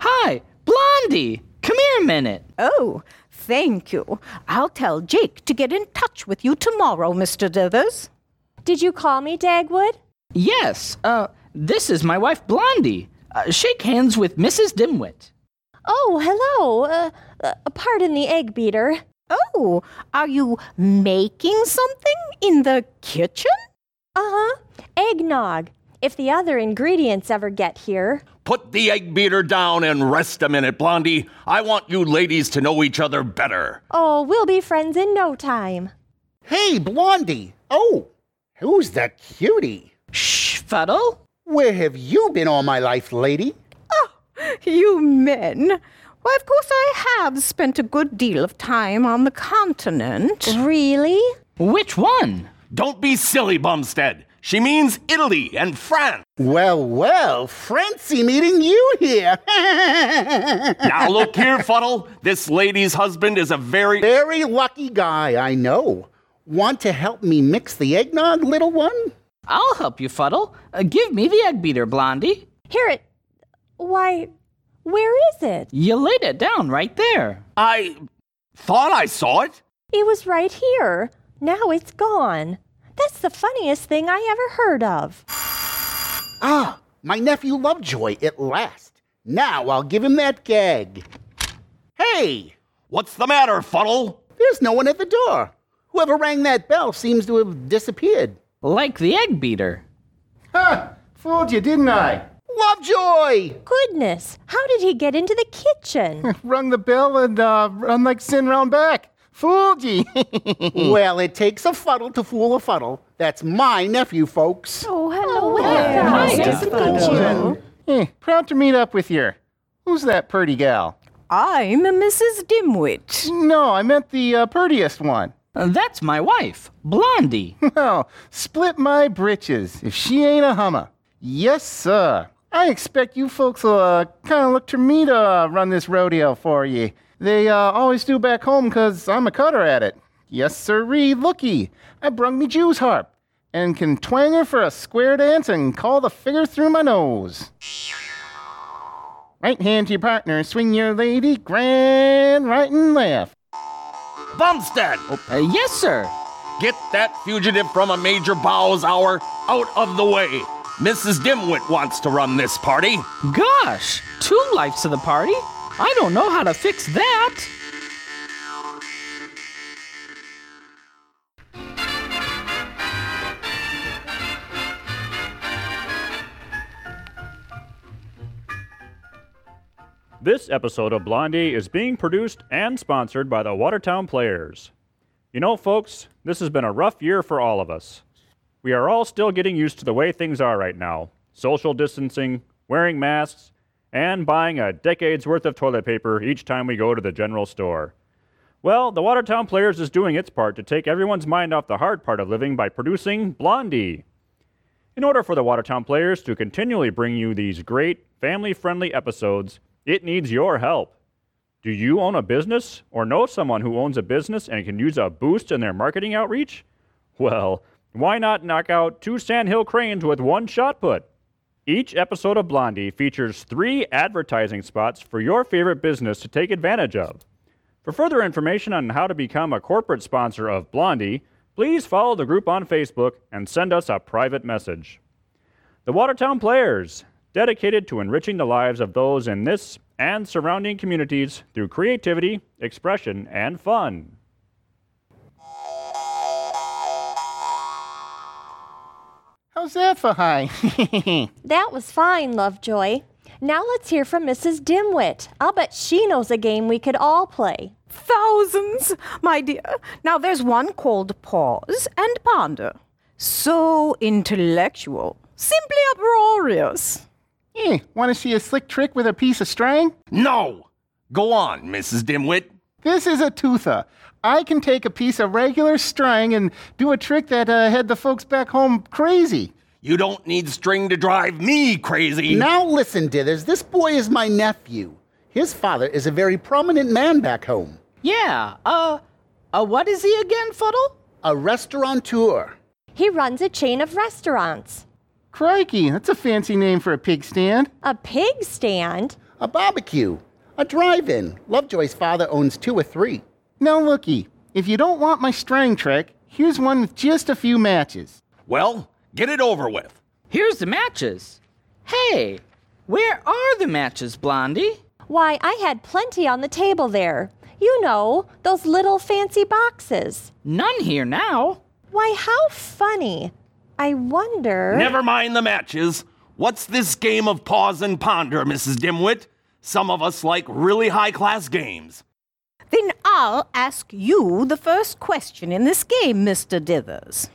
Hi, 0.00 0.42
Blondie, 0.66 1.40
come 1.62 1.76
here 1.78 2.02
a 2.02 2.04
minute. 2.04 2.44
Oh, 2.58 3.02
thank 3.30 3.92
you. 3.92 4.18
I'll 4.48 4.68
tell 4.68 5.00
Jake 5.00 5.44
to 5.46 5.54
get 5.54 5.72
in 5.72 5.86
touch 5.94 6.26
with 6.26 6.44
you 6.44 6.54
tomorrow, 6.54 7.12
Mr. 7.12 7.48
Dithers. 7.48 8.08
Did 8.64 8.82
you 8.82 8.92
call 8.92 9.20
me, 9.20 9.36
Dagwood? 9.36 9.94
Yes, 10.34 10.96
uh, 11.04 11.28
this 11.54 11.90
is 11.90 12.04
my 12.04 12.18
wife 12.18 12.46
Blondie. 12.46 13.08
Uh, 13.34 13.50
shake 13.50 13.82
hands 13.82 14.16
with 14.16 14.36
Mrs. 14.36 14.72
Dimwit. 14.74 15.30
Oh, 15.86 16.20
hello. 16.22 16.84
Uh, 16.84 17.10
uh, 17.42 17.54
pardon 17.74 18.14
the 18.14 18.28
egg 18.28 18.54
beater. 18.54 18.98
Oh, 19.30 19.82
are 20.12 20.28
you 20.28 20.58
making 20.76 21.64
something 21.64 22.14
in 22.40 22.62
the 22.62 22.84
kitchen? 23.00 23.50
Uh 24.14 24.20
huh. 24.22 24.56
Eggnog. 24.96 25.70
If 26.02 26.16
the 26.16 26.32
other 26.32 26.58
ingredients 26.58 27.30
ever 27.30 27.48
get 27.48 27.78
here. 27.78 28.24
Put 28.42 28.72
the 28.72 28.90
egg 28.90 29.14
beater 29.14 29.44
down 29.44 29.84
and 29.84 30.10
rest 30.10 30.42
a 30.42 30.48
minute, 30.48 30.76
Blondie. 30.76 31.28
I 31.46 31.60
want 31.60 31.88
you 31.88 32.04
ladies 32.04 32.50
to 32.50 32.60
know 32.60 32.82
each 32.82 32.98
other 32.98 33.22
better. 33.22 33.82
Oh, 33.92 34.22
we'll 34.22 34.44
be 34.44 34.60
friends 34.60 34.96
in 34.96 35.14
no 35.14 35.36
time. 35.36 35.90
Hey, 36.44 36.80
Blondie. 36.80 37.54
Oh, 37.70 38.08
who's 38.56 38.90
that 38.90 39.16
cutie? 39.16 39.94
Shh, 40.10 40.58
Fuddle. 40.66 41.20
Where 41.44 41.72
have 41.72 41.96
you 41.96 42.30
been 42.34 42.48
all 42.48 42.64
my 42.64 42.80
life, 42.80 43.12
lady? 43.12 43.54
Oh, 43.92 44.10
you 44.64 45.00
men. 45.00 45.80
Why, 46.22 46.36
of 46.36 46.46
course, 46.46 46.68
I 46.68 46.92
have 47.20 47.40
spent 47.44 47.78
a 47.78 47.84
good 47.84 48.18
deal 48.18 48.42
of 48.42 48.58
time 48.58 49.06
on 49.06 49.22
the 49.22 49.30
continent. 49.30 50.48
Really? 50.58 51.20
Which 51.58 51.96
one? 51.96 52.48
Don't 52.74 53.00
be 53.00 53.14
silly, 53.14 53.56
Bumstead. 53.56 54.26
She 54.44 54.58
means 54.58 54.98
Italy 55.06 55.56
and 55.56 55.78
France. 55.78 56.24
Well, 56.36 56.84
well, 56.84 57.46
Francie 57.46 58.24
meeting 58.24 58.60
you 58.60 58.96
here. 58.98 59.38
Now 60.82 61.08
look 61.08 61.36
here, 61.36 61.62
Fuddle. 61.62 62.08
This 62.22 62.50
lady's 62.50 62.92
husband 62.92 63.38
is 63.38 63.52
a 63.52 63.56
very. 63.56 64.00
Very 64.00 64.42
lucky 64.44 64.88
guy, 64.88 65.36
I 65.36 65.54
know. 65.54 66.08
Want 66.44 66.80
to 66.80 66.92
help 66.92 67.22
me 67.22 67.40
mix 67.40 67.76
the 67.76 67.96
eggnog, 67.96 68.42
little 68.42 68.72
one? 68.72 69.12
I'll 69.46 69.76
help 69.76 70.00
you, 70.00 70.08
Fuddle. 70.08 70.54
Uh, 70.72 70.82
give 70.82 71.12
me 71.12 71.28
the 71.28 71.40
egg 71.46 71.62
beater, 71.62 71.86
Blondie. 71.86 72.48
Here 72.68 72.88
it. 72.88 73.02
Why, 73.76 74.28
where 74.82 75.14
is 75.30 75.42
it? 75.42 75.68
You 75.70 75.94
laid 75.96 76.22
it 76.22 76.38
down 76.38 76.68
right 76.68 76.94
there. 76.96 77.44
I 77.56 77.96
thought 78.56 78.90
I 78.90 79.06
saw 79.06 79.42
it. 79.42 79.62
It 79.92 80.04
was 80.04 80.26
right 80.26 80.52
here. 80.52 81.12
Now 81.40 81.70
it's 81.70 81.92
gone. 81.92 82.58
That's 82.96 83.18
the 83.20 83.30
funniest 83.30 83.84
thing 83.84 84.08
I 84.08 84.26
ever 84.30 84.62
heard 84.62 84.82
of. 84.82 85.24
Ah, 85.28 86.80
my 87.02 87.18
nephew 87.18 87.54
Lovejoy 87.54 88.16
at 88.22 88.40
last. 88.40 89.00
Now 89.24 89.68
I'll 89.68 89.82
give 89.82 90.02
him 90.04 90.16
that 90.16 90.44
gag. 90.44 91.04
Hey, 91.96 92.54
What's 92.88 93.14
the 93.14 93.26
matter, 93.26 93.62
Fuddle? 93.62 94.20
there's 94.38 94.60
no 94.60 94.72
one 94.72 94.86
at 94.86 94.98
the 94.98 95.06
door. 95.06 95.52
Whoever 95.88 96.16
rang 96.16 96.42
that 96.42 96.68
bell 96.68 96.92
seems 96.92 97.24
to 97.26 97.36
have 97.36 97.68
disappeared. 97.68 98.36
Like 98.60 98.98
the 98.98 99.16
egg 99.16 99.40
beater. 99.40 99.82
Huh! 100.54 100.88
Fooled 101.14 101.52
you, 101.52 101.62
didn't 101.62 101.88
I? 101.88 102.22
Lovejoy! 102.54 103.54
Goodness, 103.64 104.38
how 104.46 104.66
did 104.66 104.82
he 104.82 104.92
get 104.92 105.14
into 105.14 105.34
the 105.34 105.46
kitchen? 105.50 106.34
Rung 106.42 106.68
the 106.68 106.76
bell 106.76 107.16
and 107.16 107.40
uh, 107.40 107.70
run 107.72 108.04
like 108.04 108.20
sin 108.20 108.46
round 108.46 108.70
back. 108.70 109.08
Fooled 109.32 109.82
ye. 109.82 110.04
well, 110.74 111.18
it 111.18 111.34
takes 111.34 111.64
a 111.64 111.72
fuddle 111.72 112.10
to 112.12 112.22
fool 112.22 112.54
a 112.54 112.60
fuddle. 112.60 113.02
That's 113.16 113.42
my 113.42 113.86
nephew, 113.86 114.26
folks. 114.26 114.84
Oh, 114.86 115.10
hello 115.10 115.56
there. 115.60 116.04
Nice 116.04 116.38
Nice 116.38 116.60
to 116.60 116.70
to 116.70 116.76
meet 116.76 116.92
meet 116.92 117.12
you. 117.12 117.62
Eh, 117.88 118.06
proud 118.20 118.46
to 118.48 118.54
meet 118.54 118.74
up 118.74 118.94
with 118.94 119.10
you. 119.10 119.32
Who's 119.86 120.02
that 120.02 120.28
purty 120.28 120.54
gal? 120.54 120.98
I'm 121.30 121.80
Mrs. 121.82 122.44
Dimwit. 122.44 123.30
No, 123.32 123.70
I 123.72 123.82
meant 123.82 124.10
the 124.10 124.36
uh, 124.36 124.46
purtiest 124.46 125.00
one. 125.00 125.32
Uh, 125.54 125.66
That's 125.68 126.02
my 126.02 126.20
wife, 126.20 126.70
Blondie. 126.84 127.56
Well, 127.74 128.08
split 128.30 128.78
my 128.78 129.08
britches 129.08 129.82
if 129.82 129.94
she 129.94 130.24
ain't 130.24 130.44
a 130.44 130.54
hummer. 130.54 130.90
Yes, 131.20 131.62
sir. 131.62 132.28
I 132.52 132.68
expect 132.68 133.16
you 133.16 133.28
folks 133.30 133.64
will 133.64 133.78
uh, 133.78 134.04
kind 134.24 134.44
of 134.46 134.52
look 134.52 134.66
to 134.68 134.78
me 134.78 135.06
to 135.06 135.16
uh, 135.16 135.46
run 135.46 135.70
this 135.70 135.88
rodeo 135.88 136.34
for 136.34 136.66
ye. 136.66 136.92
They 137.22 137.48
uh, 137.48 137.54
always 137.54 138.02
do 138.02 138.18
back 138.18 138.42
home 138.42 138.68
'cause 138.68 139.08
I'm 139.08 139.28
a 139.28 139.30
cutter 139.30 139.62
at 139.62 139.84
it. 139.84 139.96
Yes, 140.28 140.56
sirree, 140.56 141.14
looky. 141.14 141.70
I 142.02 142.10
brung 142.10 142.36
me 142.36 142.48
Jew's 142.48 142.78
harp 142.78 143.14
and 143.54 143.76
can 143.76 143.96
twang 143.96 144.32
her 144.32 144.44
for 144.44 144.60
a 144.60 144.72
square 144.72 145.16
dance 145.16 145.48
and 145.48 145.76
call 145.76 146.00
the 146.00 146.10
figure 146.10 146.46
through 146.46 146.70
my 146.70 146.82
nose. 146.82 147.52
Right 149.40 149.62
hand 149.62 149.86
to 149.86 149.92
your 149.92 150.00
partner, 150.00 150.42
swing 150.42 150.74
your 150.74 150.94
lady, 150.94 151.36
grand, 151.36 152.48
right 152.48 152.68
and 152.70 152.92
left. 152.92 153.36
Bumstead! 154.36 154.98
Uh, 155.30 155.36
yes, 155.36 155.70
sir. 155.70 156.10
Get 156.60 156.74
that 156.90 157.16
fugitive 157.24 157.70
from 157.70 157.90
a 157.92 157.96
Major 157.96 158.34
Bowes' 158.34 158.82
hour 158.82 159.20
out 159.48 159.68
of 159.76 159.96
the 159.96 160.04
way. 160.04 160.26
Mrs. 160.78 161.20
Dimwit 161.20 161.70
wants 161.70 162.00
to 162.00 162.08
run 162.10 162.36
this 162.36 162.58
party. 162.58 162.96
Gosh, 163.32 164.02
two 164.18 164.42
lights 164.54 164.82
to 164.82 164.88
the 164.88 164.98
party? 164.98 165.34
I 165.78 165.94
don't 165.96 166.12
know 166.12 166.28
how 166.28 166.42
to 166.42 166.52
fix 166.52 166.86
that. 166.92 167.40
This 180.20 180.48
episode 180.50 180.92
of 180.92 181.04
Blondie 181.04 181.52
is 181.54 181.66
being 181.66 181.96
produced 181.96 182.44
and 182.50 182.78
sponsored 182.78 183.28
by 183.28 183.42
the 183.42 183.54
Watertown 183.54 184.06
Players. 184.06 184.70
You 185.32 185.40
know, 185.40 185.56
folks, 185.56 186.06
this 186.22 186.38
has 186.40 186.50
been 186.50 186.64
a 186.64 186.70
rough 186.70 187.00
year 187.00 187.22
for 187.22 187.40
all 187.40 187.60
of 187.60 187.70
us. 187.70 188.02
We 188.62 188.72
are 188.72 188.88
all 188.88 189.04
still 189.04 189.32
getting 189.32 189.56
used 189.56 189.78
to 189.80 189.84
the 189.84 189.94
way 189.94 190.12
things 190.12 190.40
are 190.40 190.58
right 190.58 190.76
now 190.76 191.10
social 191.32 191.72
distancing, 191.72 192.42
wearing 192.68 193.00
masks, 193.00 193.51
and 193.92 194.24
buying 194.24 194.58
a 194.58 194.72
decade's 194.72 195.26
worth 195.26 195.44
of 195.44 195.54
toilet 195.54 195.84
paper 195.84 196.22
each 196.22 196.44
time 196.44 196.66
we 196.66 196.76
go 196.76 196.94
to 196.94 197.02
the 197.02 197.12
general 197.12 197.44
store. 197.44 197.94
Well, 198.62 198.92
the 198.92 199.02
Watertown 199.02 199.46
Players 199.46 199.80
is 199.80 199.90
doing 199.90 200.14
its 200.14 200.30
part 200.30 200.56
to 200.56 200.62
take 200.62 200.86
everyone's 200.86 201.26
mind 201.26 201.52
off 201.52 201.66
the 201.66 201.78
hard 201.78 202.04
part 202.04 202.20
of 202.20 202.28
living 202.28 202.54
by 202.54 202.68
producing 202.68 203.32
Blondie. 203.32 204.04
In 204.96 205.04
order 205.04 205.22
for 205.22 205.34
the 205.34 205.42
Watertown 205.42 205.84
Players 205.84 206.22
to 206.22 206.36
continually 206.36 206.90
bring 206.90 207.16
you 207.16 207.34
these 207.34 207.62
great, 207.62 208.06
family 208.20 208.52
friendly 208.52 208.94
episodes, 208.94 209.58
it 209.84 210.04
needs 210.04 210.30
your 210.30 210.58
help. 210.58 210.94
Do 211.62 211.70
you 211.70 212.00
own 212.00 212.14
a 212.14 212.22
business 212.22 212.82
or 212.90 213.04
know 213.04 213.26
someone 213.26 213.62
who 213.62 213.78
owns 213.78 213.96
a 213.96 214.02
business 214.02 214.48
and 214.48 214.64
can 214.64 214.78
use 214.78 214.98
a 214.98 215.10
boost 215.10 215.50
in 215.50 215.60
their 215.60 215.72
marketing 215.72 216.14
outreach? 216.14 216.64
Well, 217.18 217.62
why 217.92 218.18
not 218.18 218.44
knock 218.44 218.70
out 218.70 219.00
two 219.00 219.18
sandhill 219.18 219.64
cranes 219.64 220.04
with 220.04 220.20
one 220.20 220.46
shot 220.46 220.80
put? 220.80 221.04
Each 221.66 221.94
episode 221.94 222.36
of 222.36 222.48
Blondie 222.48 222.90
features 222.90 223.44
three 223.44 223.86
advertising 223.92 224.62
spots 224.62 225.00
for 225.00 225.20
your 225.20 225.44
favorite 225.44 225.80
business 225.80 226.18
to 226.18 226.26
take 226.26 226.50
advantage 226.50 226.96
of. 226.96 227.24
For 227.84 227.92
further 227.92 228.20
information 228.20 228.72
on 228.72 228.88
how 228.88 229.06
to 229.06 229.14
become 229.14 229.52
a 229.52 229.60
corporate 229.60 230.02
sponsor 230.02 230.48
of 230.48 230.72
Blondie, 230.72 231.22
please 231.54 231.86
follow 231.86 232.16
the 232.16 232.26
group 232.26 232.48
on 232.48 232.66
Facebook 232.66 233.12
and 233.30 233.48
send 233.48 233.72
us 233.72 233.88
a 233.88 234.00
private 234.00 234.44
message. 234.44 235.00
The 235.84 235.92
Watertown 235.92 236.40
Players, 236.40 237.04
dedicated 237.32 237.86
to 237.86 238.00
enriching 238.00 238.38
the 238.38 238.44
lives 238.44 238.80
of 238.80 238.92
those 238.92 239.28
in 239.28 239.44
this 239.44 239.78
and 240.00 240.28
surrounding 240.28 240.76
communities 240.76 241.44
through 241.54 241.68
creativity, 241.68 242.40
expression, 242.58 243.28
and 243.30 243.60
fun. 243.60 244.16
How's 249.62 249.74
that 249.74 249.96
for 249.96 250.12
high? 250.14 250.50
that 251.44 251.68
was 251.70 251.92
fine, 251.92 252.32
Lovejoy. 252.32 253.02
Now 253.40 253.62
let's 253.62 253.90
hear 253.90 254.04
from 254.04 254.26
Mrs. 254.26 254.58
Dimwit. 254.58 255.28
I'll 255.40 255.52
bet 255.52 255.72
she 255.72 256.04
knows 256.08 256.32
a 256.32 256.36
game 256.36 256.66
we 256.66 256.80
could 256.80 256.96
all 256.96 257.28
play. 257.28 257.72
Thousands, 257.88 258.96
my 259.22 259.40
dear. 259.40 259.62
Now 260.02 260.18
there's 260.18 260.42
one 260.42 260.72
called 260.72 261.14
Pause 261.22 261.86
and 261.96 262.18
Ponder. 262.24 262.72
So 263.18 263.94
intellectual, 264.00 265.16
simply 265.36 265.76
uproarious. 265.92 267.06
eh, 267.54 267.78
want 267.94 268.08
to 268.10 268.20
see 268.20 268.32
a 268.32 268.40
slick 268.40 268.66
trick 268.66 268.96
with 268.96 269.06
a 269.06 269.14
piece 269.14 269.40
of 269.40 269.46
string? 269.46 269.92
No! 270.10 270.70
Go 271.12 271.32
on, 271.32 271.68
Mrs. 271.68 272.02
Dimwit. 272.02 272.46
This 272.82 273.06
is 273.06 273.20
a 273.20 273.30
toother. 273.30 273.84
I 274.24 274.44
can 274.44 274.60
take 274.60 274.84
a 274.84 274.90
piece 274.90 275.18
of 275.18 275.34
regular 275.34 275.78
string 275.78 276.34
and 276.34 276.52
do 276.78 276.92
a 276.92 276.96
trick 276.96 277.26
that 277.28 277.48
uh, 277.48 277.70
had 277.70 277.88
the 277.88 277.96
folks 277.96 278.24
back 278.24 278.48
home 278.48 278.84
crazy. 278.90 279.52
You 279.80 279.96
don't 279.96 280.24
need 280.26 280.48
string 280.48 280.88
to 280.90 280.96
drive 280.96 281.40
me 281.40 281.76
crazy. 281.76 282.36
Now 282.36 282.64
listen, 282.64 283.08
Dithers, 283.08 283.44
this 283.44 283.62
boy 283.62 283.92
is 283.92 284.08
my 284.08 284.28
nephew. 284.28 284.94
His 285.30 285.52
father 285.52 285.86
is 285.86 286.06
a 286.06 286.10
very 286.12 286.38
prominent 286.38 286.90
man 286.92 287.20
back 287.20 287.44
home, 287.46 287.78
Yeah, 288.02 288.54
uh, 288.64 288.98
uh, 289.52 289.64
what 289.64 289.88
is 289.88 290.02
he 290.02 290.14
again, 290.20 290.52
Fuddle? 290.52 290.96
a 291.24 291.34
restaurateur. 291.36 292.52
He 292.94 293.08
runs 293.08 293.40
a 293.40 293.48
chain 293.48 293.80
of 293.80 293.96
restaurants. 293.96 294.86
Crikey, 295.32 295.88
that's 295.90 296.08
a 296.10 296.14
fancy 296.14 296.54
name 296.56 296.78
for 296.78 296.92
a 296.92 296.98
pig 296.98 297.24
stand. 297.24 297.70
A 297.82 297.94
pig 297.94 298.42
stand? 298.44 299.16
A 299.40 299.48
barbecue, 299.48 300.18
a 300.58 300.64
drive 300.64 301.08
in. 301.08 301.38
Lovejoy's 301.48 301.94
father 301.94 302.28
owns 302.30 302.56
two 302.56 302.74
or 302.74 302.82
three. 302.82 303.22
Now 303.62 303.78
looky, 303.78 304.26
if 304.54 304.66
you 304.66 304.76
don't 304.76 304.98
want 304.98 305.20
my 305.20 305.30
string 305.30 305.76
trick, 305.76 306.16
here's 306.26 306.58
one 306.58 306.80
with 306.80 306.96
just 306.96 307.30
a 307.30 307.36
few 307.36 307.60
matches. 307.60 308.20
Well, 308.48 308.90
get 309.14 309.28
it 309.28 309.40
over 309.40 309.70
with. 309.70 310.02
Here's 310.28 310.58
the 310.58 310.66
matches. 310.66 311.40
Hey, 311.84 312.40
where 312.86 313.22
are 313.24 313.58
the 313.60 313.68
matches, 313.68 314.16
Blondie? 314.16 314.80
Why, 315.06 315.38
I 315.42 315.52
had 315.62 315.84
plenty 315.84 316.26
on 316.26 316.40
the 316.40 316.48
table 316.48 316.88
there. 316.88 317.30
You 317.60 317.82
know, 317.82 318.26
those 318.42 318.66
little 318.66 318.98
fancy 318.98 319.44
boxes. 319.44 320.32
None 320.42 320.80
here 320.80 321.04
now. 321.04 321.62
Why, 321.92 322.16
how 322.18 322.48
funny. 322.48 323.30
I 323.78 323.94
wonder. 323.94 324.74
Never 324.76 325.04
mind 325.04 325.36
the 325.36 325.42
matches. 325.42 326.04
What's 326.34 326.64
this 326.64 326.96
game 326.96 327.28
of 327.28 327.44
pause 327.44 327.80
and 327.80 328.00
ponder, 328.00 328.44
Mrs. 328.44 328.74
Dimwit? 328.74 329.28
Some 329.60 329.88
of 329.88 330.02
us 330.02 330.24
like 330.24 330.46
really 330.48 330.88
high 330.88 331.12
class 331.12 331.48
games. 331.48 332.02
I'll 333.14 333.50
ask 333.52 333.92
you 333.92 334.46
the 334.46 334.56
first 334.56 334.98
question 334.98 335.52
in 335.52 335.64
this 335.64 335.84
game, 335.84 336.24
Mr. 336.24 336.58
Dithers. 336.58 337.28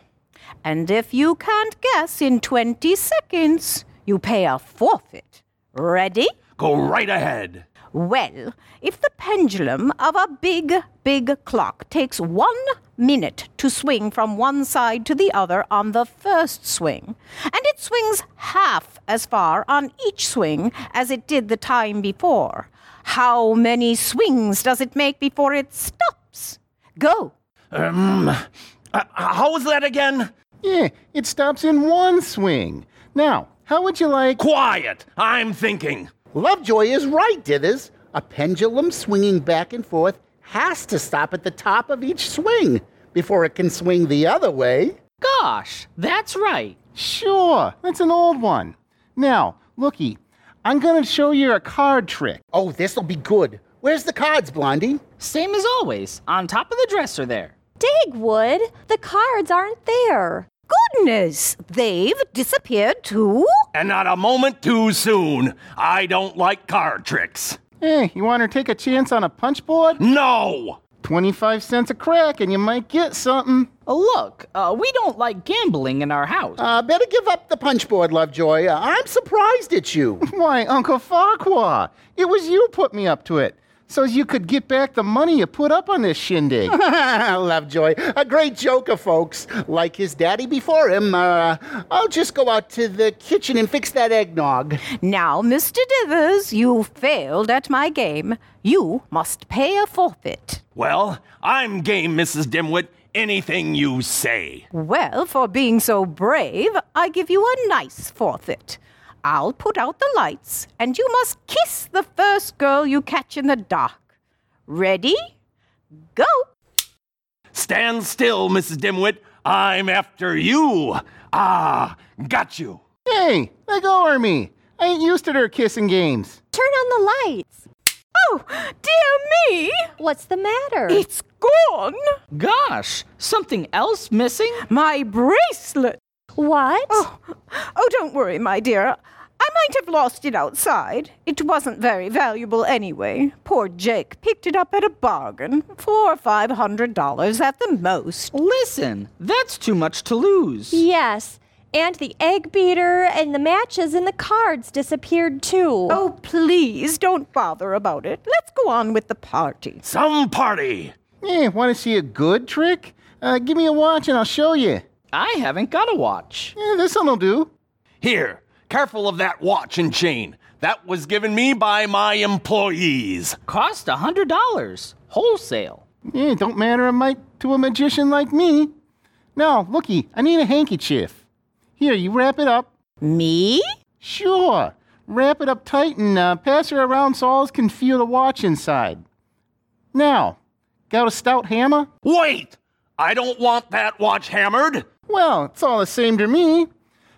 And 0.63 0.89
if 0.89 1.13
you 1.13 1.35
can't 1.35 1.79
guess 1.79 2.19
in 2.19 2.39
20 2.39 2.95
seconds, 2.95 3.85
you 4.03 4.17
pay 4.17 4.47
a 4.47 4.57
forfeit. 4.57 5.43
Ready? 5.73 6.27
Go 6.57 6.75
right 6.75 7.07
ahead. 7.07 7.65
Well, 7.93 8.55
if 8.81 8.99
the 8.99 9.11
pendulum 9.17 9.93
of 9.99 10.15
a 10.15 10.27
big, 10.41 10.73
big 11.03 11.45
clock 11.45 11.87
takes 11.91 12.19
one 12.19 12.63
minute 12.97 13.47
to 13.57 13.69
swing 13.69 14.09
from 14.09 14.35
one 14.35 14.65
side 14.65 15.05
to 15.05 15.13
the 15.13 15.31
other 15.31 15.63
on 15.69 15.91
the 15.91 16.05
first 16.05 16.65
swing, 16.65 17.15
and 17.43 17.61
it 17.65 17.79
swings 17.79 18.23
half 18.35 18.99
as 19.07 19.27
far 19.27 19.63
on 19.67 19.91
each 20.07 20.27
swing 20.27 20.71
as 20.95 21.11
it 21.11 21.27
did 21.27 21.49
the 21.49 21.57
time 21.57 22.01
before, 22.01 22.67
how 23.07 23.53
many 23.53 23.95
swings 23.95 24.61
does 24.61 24.81
it 24.81 24.93
make 24.93 25.17
before 25.17 25.53
it 25.53 25.73
stops? 25.73 26.59
Go. 26.99 27.31
Um, 27.71 28.27
uh, 28.27 29.03
how 29.13 29.53
was 29.53 29.63
that 29.63 29.85
again? 29.85 30.29
Yeah, 30.61 30.89
it 31.13 31.25
stops 31.25 31.63
in 31.63 31.83
one 31.83 32.21
swing. 32.21 32.85
Now, 33.15 33.47
how 33.63 33.81
would 33.83 34.01
you 34.01 34.07
like. 34.07 34.39
Quiet. 34.39 35.05
I'm 35.15 35.53
thinking. 35.53 36.09
Lovejoy 36.33 36.87
is 36.87 37.07
right, 37.07 37.37
Dithers. 37.45 37.91
A 38.13 38.21
pendulum 38.21 38.91
swinging 38.91 39.39
back 39.39 39.71
and 39.71 39.85
forth 39.85 40.19
has 40.41 40.85
to 40.87 40.99
stop 40.99 41.33
at 41.33 41.45
the 41.45 41.51
top 41.51 41.89
of 41.89 42.03
each 42.03 42.29
swing 42.29 42.81
before 43.13 43.45
it 43.45 43.55
can 43.55 43.69
swing 43.69 44.07
the 44.07 44.27
other 44.27 44.51
way. 44.51 44.97
Gosh, 45.21 45.87
that's 45.97 46.35
right. 46.35 46.75
Sure, 46.93 47.73
that's 47.81 48.01
an 48.01 48.11
old 48.11 48.41
one. 48.41 48.75
Now, 49.15 49.55
looky, 49.77 50.17
I'm 50.67 50.79
gonna 50.79 51.05
show 51.05 51.31
you 51.31 51.53
a 51.53 51.61
card 51.61 52.09
trick. 52.09 52.41
Oh, 52.51 52.73
this'll 52.73 53.01
be 53.01 53.15
good. 53.15 53.61
Where's 53.79 54.03
the 54.03 54.11
cards, 54.11 54.51
Blondie? 54.51 54.99
Same 55.17 55.55
as 55.55 55.63
always, 55.63 56.21
on 56.27 56.45
top 56.45 56.69
of 56.69 56.77
the 56.77 56.87
dresser 56.89 57.25
there. 57.25 57.55
Dagwood, 57.79 58.59
the 58.89 58.97
cards 58.97 59.49
aren't 59.49 59.85
there. 59.85 60.49
Goodness, 60.67 61.55
they've 61.69 62.21
disappeared 62.33 63.01
too? 63.01 63.47
And 63.73 63.87
not 63.87 64.07
a 64.07 64.17
moment 64.17 64.61
too 64.61 64.91
soon. 64.91 65.53
I 65.77 66.05
don't 66.05 66.35
like 66.35 66.67
card 66.67 67.05
tricks. 67.05 67.59
Hey, 67.79 68.11
you 68.13 68.25
wanna 68.25 68.49
take 68.49 68.67
a 68.67 68.75
chance 68.75 69.13
on 69.13 69.23
a 69.23 69.29
punch 69.29 69.65
board? 69.65 70.01
No! 70.01 70.81
25 71.07 71.63
cents 71.63 71.89
a 71.89 71.93
crack 71.93 72.41
and 72.41 72.51
you 72.51 72.57
might 72.57 72.89
get 72.89 73.15
something. 73.15 73.69
Uh, 73.87 73.95
look, 73.95 74.45
uh, 74.53 74.75
we 74.77 74.91
don't 74.91 75.17
like 75.17 75.45
gambling 75.45 76.01
in 76.01 76.11
our 76.11 76.25
house. 76.25 76.57
Uh, 76.59 76.81
better 76.81 77.05
give 77.09 77.25
up 77.29 77.47
the 77.47 77.55
punch 77.55 77.87
board, 77.87 78.11
Lovejoy. 78.11 78.65
Uh, 78.65 78.77
I'm 78.77 79.07
surprised 79.07 79.71
at 79.71 79.95
you. 79.95 80.15
Why, 80.31 80.65
Uncle 80.65 80.99
Farquhar, 80.99 81.91
it 82.17 82.27
was 82.27 82.49
you 82.49 82.67
put 82.73 82.93
me 82.93 83.07
up 83.07 83.23
to 83.23 83.37
it. 83.37 83.57
So 83.87 84.03
you 84.03 84.25
could 84.25 84.47
get 84.47 84.67
back 84.67 84.95
the 84.95 85.03
money 85.03 85.37
you 85.37 85.47
put 85.47 85.71
up 85.71 85.87
on 85.87 86.01
this 86.01 86.17
shindig. 86.17 86.69
Lovejoy, 86.71 87.93
a 88.17 88.25
great 88.25 88.57
joker, 88.57 88.97
folks. 88.97 89.47
Like 89.69 89.95
his 89.95 90.13
daddy 90.13 90.45
before 90.45 90.89
him, 90.89 91.15
uh, 91.15 91.55
I'll 91.89 92.09
just 92.09 92.35
go 92.35 92.49
out 92.49 92.69
to 92.71 92.89
the 92.89 93.13
kitchen 93.13 93.55
and 93.55 93.69
fix 93.69 93.91
that 93.91 94.11
eggnog. 94.11 94.77
Now, 95.01 95.41
Mr. 95.41 95.79
Dithers, 96.03 96.51
you 96.51 96.83
failed 96.83 97.49
at 97.49 97.69
my 97.69 97.89
game. 97.89 98.37
You 98.61 99.03
must 99.09 99.47
pay 99.47 99.77
a 99.77 99.87
forfeit. 99.87 100.63
Well, 100.77 101.17
I'm 101.41 101.81
game, 101.81 102.15
Mrs. 102.15 102.43
Dimwit. 102.43 102.87
Anything 103.15 103.73
you 103.73 104.03
say. 104.03 104.67
Well, 104.71 105.25
for 105.25 105.47
being 105.47 105.79
so 105.79 106.05
brave, 106.05 106.69
I 106.93 107.09
give 107.09 107.31
you 107.31 107.43
a 107.43 107.67
nice 107.67 108.11
forfeit. 108.11 108.77
I'll 109.23 109.53
put 109.53 109.79
out 109.79 109.97
the 109.97 110.13
lights, 110.15 110.67
and 110.77 110.95
you 110.95 111.07
must 111.13 111.39
kiss 111.47 111.89
the 111.91 112.03
first 112.03 112.59
girl 112.59 112.85
you 112.85 113.01
catch 113.01 113.37
in 113.37 113.47
the 113.47 113.55
dark. 113.55 114.19
Ready? 114.67 115.15
Go! 116.13 116.25
Stand 117.51 118.03
still, 118.03 118.51
Mrs. 118.51 118.77
Dimwit. 118.77 119.17
I'm 119.43 119.89
after 119.89 120.37
you. 120.37 120.95
Ah, 121.33 121.97
got 122.27 122.59
you. 122.59 122.81
hey, 123.09 123.51
let 123.67 123.81
go 123.81 124.13
of 124.13 124.21
me. 124.21 124.51
I 124.77 124.89
ain't 124.89 125.01
used 125.01 125.25
to 125.25 125.33
their 125.33 125.49
kissing 125.49 125.87
games. 125.87 126.43
Turn 126.51 126.63
on 126.63 126.89
the 126.99 127.33
lights. 127.33 127.56
Oh, 128.29 128.41
dear 128.81 129.13
me! 129.57 129.71
What's 129.97 130.25
the 130.25 130.37
matter? 130.37 130.87
It's 130.89 131.21
gone! 131.39 131.93
Gosh, 132.37 133.03
something 133.17 133.67
else 133.73 134.11
missing? 134.11 134.53
My 134.69 135.03
bracelet! 135.03 135.99
what? 136.35 136.85
Oh, 136.89 137.17
oh, 137.75 137.89
don't 137.91 138.13
worry, 138.13 138.39
my 138.39 138.59
dear. 138.59 138.95
I 139.39 139.49
might 139.53 139.75
have 139.79 139.87
lost 139.93 140.25
it 140.25 140.35
outside. 140.35 141.11
It 141.25 141.43
wasn't 141.43 141.79
very 141.79 142.09
valuable 142.09 142.65
anyway. 142.65 143.33
Poor 143.43 143.67
Jake 143.69 144.19
picked 144.21 144.47
it 144.47 144.55
up 144.55 144.73
at 144.73 144.83
a 144.83 144.89
bargain. 144.89 145.63
Four 145.77 146.13
or 146.13 146.17
five 146.17 146.51
hundred 146.51 146.93
dollars 146.93 147.39
at 147.39 147.59
the 147.59 147.77
most. 147.79 148.33
Listen, 148.33 149.09
that's 149.19 149.57
too 149.57 149.75
much 149.75 150.03
to 150.05 150.15
lose. 150.15 150.73
Yes. 150.73 151.39
And 151.77 151.93
the 151.93 152.15
egg 152.19 152.51
beater 152.51 153.03
and 153.03 153.35
the 153.35 153.39
matches 153.39 153.93
and 153.93 154.07
the 154.07 154.11
cards 154.11 154.71
disappeared 154.71 155.43
too. 155.43 155.87
Oh, 155.91 156.17
please 156.23 156.97
don't 156.97 157.31
bother 157.31 157.75
about 157.75 158.03
it. 158.03 158.19
Let's 158.25 158.49
go 158.51 158.67
on 158.67 158.93
with 158.93 159.07
the 159.09 159.13
party. 159.13 159.79
Some 159.83 160.31
party. 160.31 160.93
Hey, 161.21 161.49
want 161.49 161.75
to 161.75 161.79
see 161.79 161.95
a 161.95 162.01
good 162.01 162.47
trick? 162.47 162.95
Uh, 163.21 163.37
give 163.37 163.55
me 163.55 163.67
a 163.67 163.71
watch 163.71 164.07
and 164.07 164.17
I'll 164.17 164.23
show 164.23 164.53
you. 164.53 164.81
I 165.13 165.35
haven't 165.37 165.69
got 165.69 165.93
a 165.93 165.95
watch. 165.95 166.55
Eh, 166.57 166.77
this 166.77 166.95
one'll 166.95 167.15
do. 167.15 167.51
Here, 167.99 168.41
careful 168.69 169.07
of 169.07 169.17
that 169.17 169.39
watch 169.39 169.77
and 169.77 169.93
chain. 169.93 170.35
That 170.61 170.83
was 170.87 171.05
given 171.05 171.35
me 171.35 171.53
by 171.53 171.85
my 171.85 172.15
employees. 172.15 173.35
Cost 173.45 173.87
a 173.87 173.97
hundred 173.97 174.29
dollars. 174.29 174.95
Wholesale. 175.09 175.85
Eh, 176.15 176.33
don't 176.33 176.57
matter 176.57 176.87
a 176.87 176.91
mite 176.91 177.19
to 177.41 177.53
a 177.53 177.59
magician 177.59 178.09
like 178.09 178.33
me. 178.33 178.69
Now, 179.35 179.67
looky, 179.69 180.09
I 180.15 180.23
need 180.23 180.39
a 180.39 180.45
handkerchief. 180.45 181.26
Here, 181.77 181.93
you 181.93 182.09
wrap 182.11 182.39
it 182.39 182.47
up. 182.47 182.73
Me? 182.99 183.61
Sure. 183.99 184.73
Wrap 185.05 185.41
it 185.41 185.47
up 185.47 185.63
tight 185.63 185.95
and 185.97 186.17
uh, 186.17 186.35
pass 186.35 186.69
her 186.71 186.81
around 186.81 187.13
so 187.13 187.27
all 187.29 187.47
can 187.47 187.69
feel 187.69 187.99
the 187.99 188.05
watch 188.05 188.43
inside. 188.43 189.03
Now, 189.93 190.39
got 190.89 191.07
a 191.07 191.11
stout 191.11 191.45
hammer? 191.45 191.87
Wait! 192.03 192.57
I 192.97 193.13
don't 193.13 193.39
want 193.39 193.69
that 193.69 193.99
watch 193.99 194.29
hammered. 194.29 194.85
Well, 195.07 195.45
it's 195.45 195.61
all 195.61 195.77
the 195.79 195.85
same 195.85 196.17
to 196.17 196.27
me. 196.27 196.65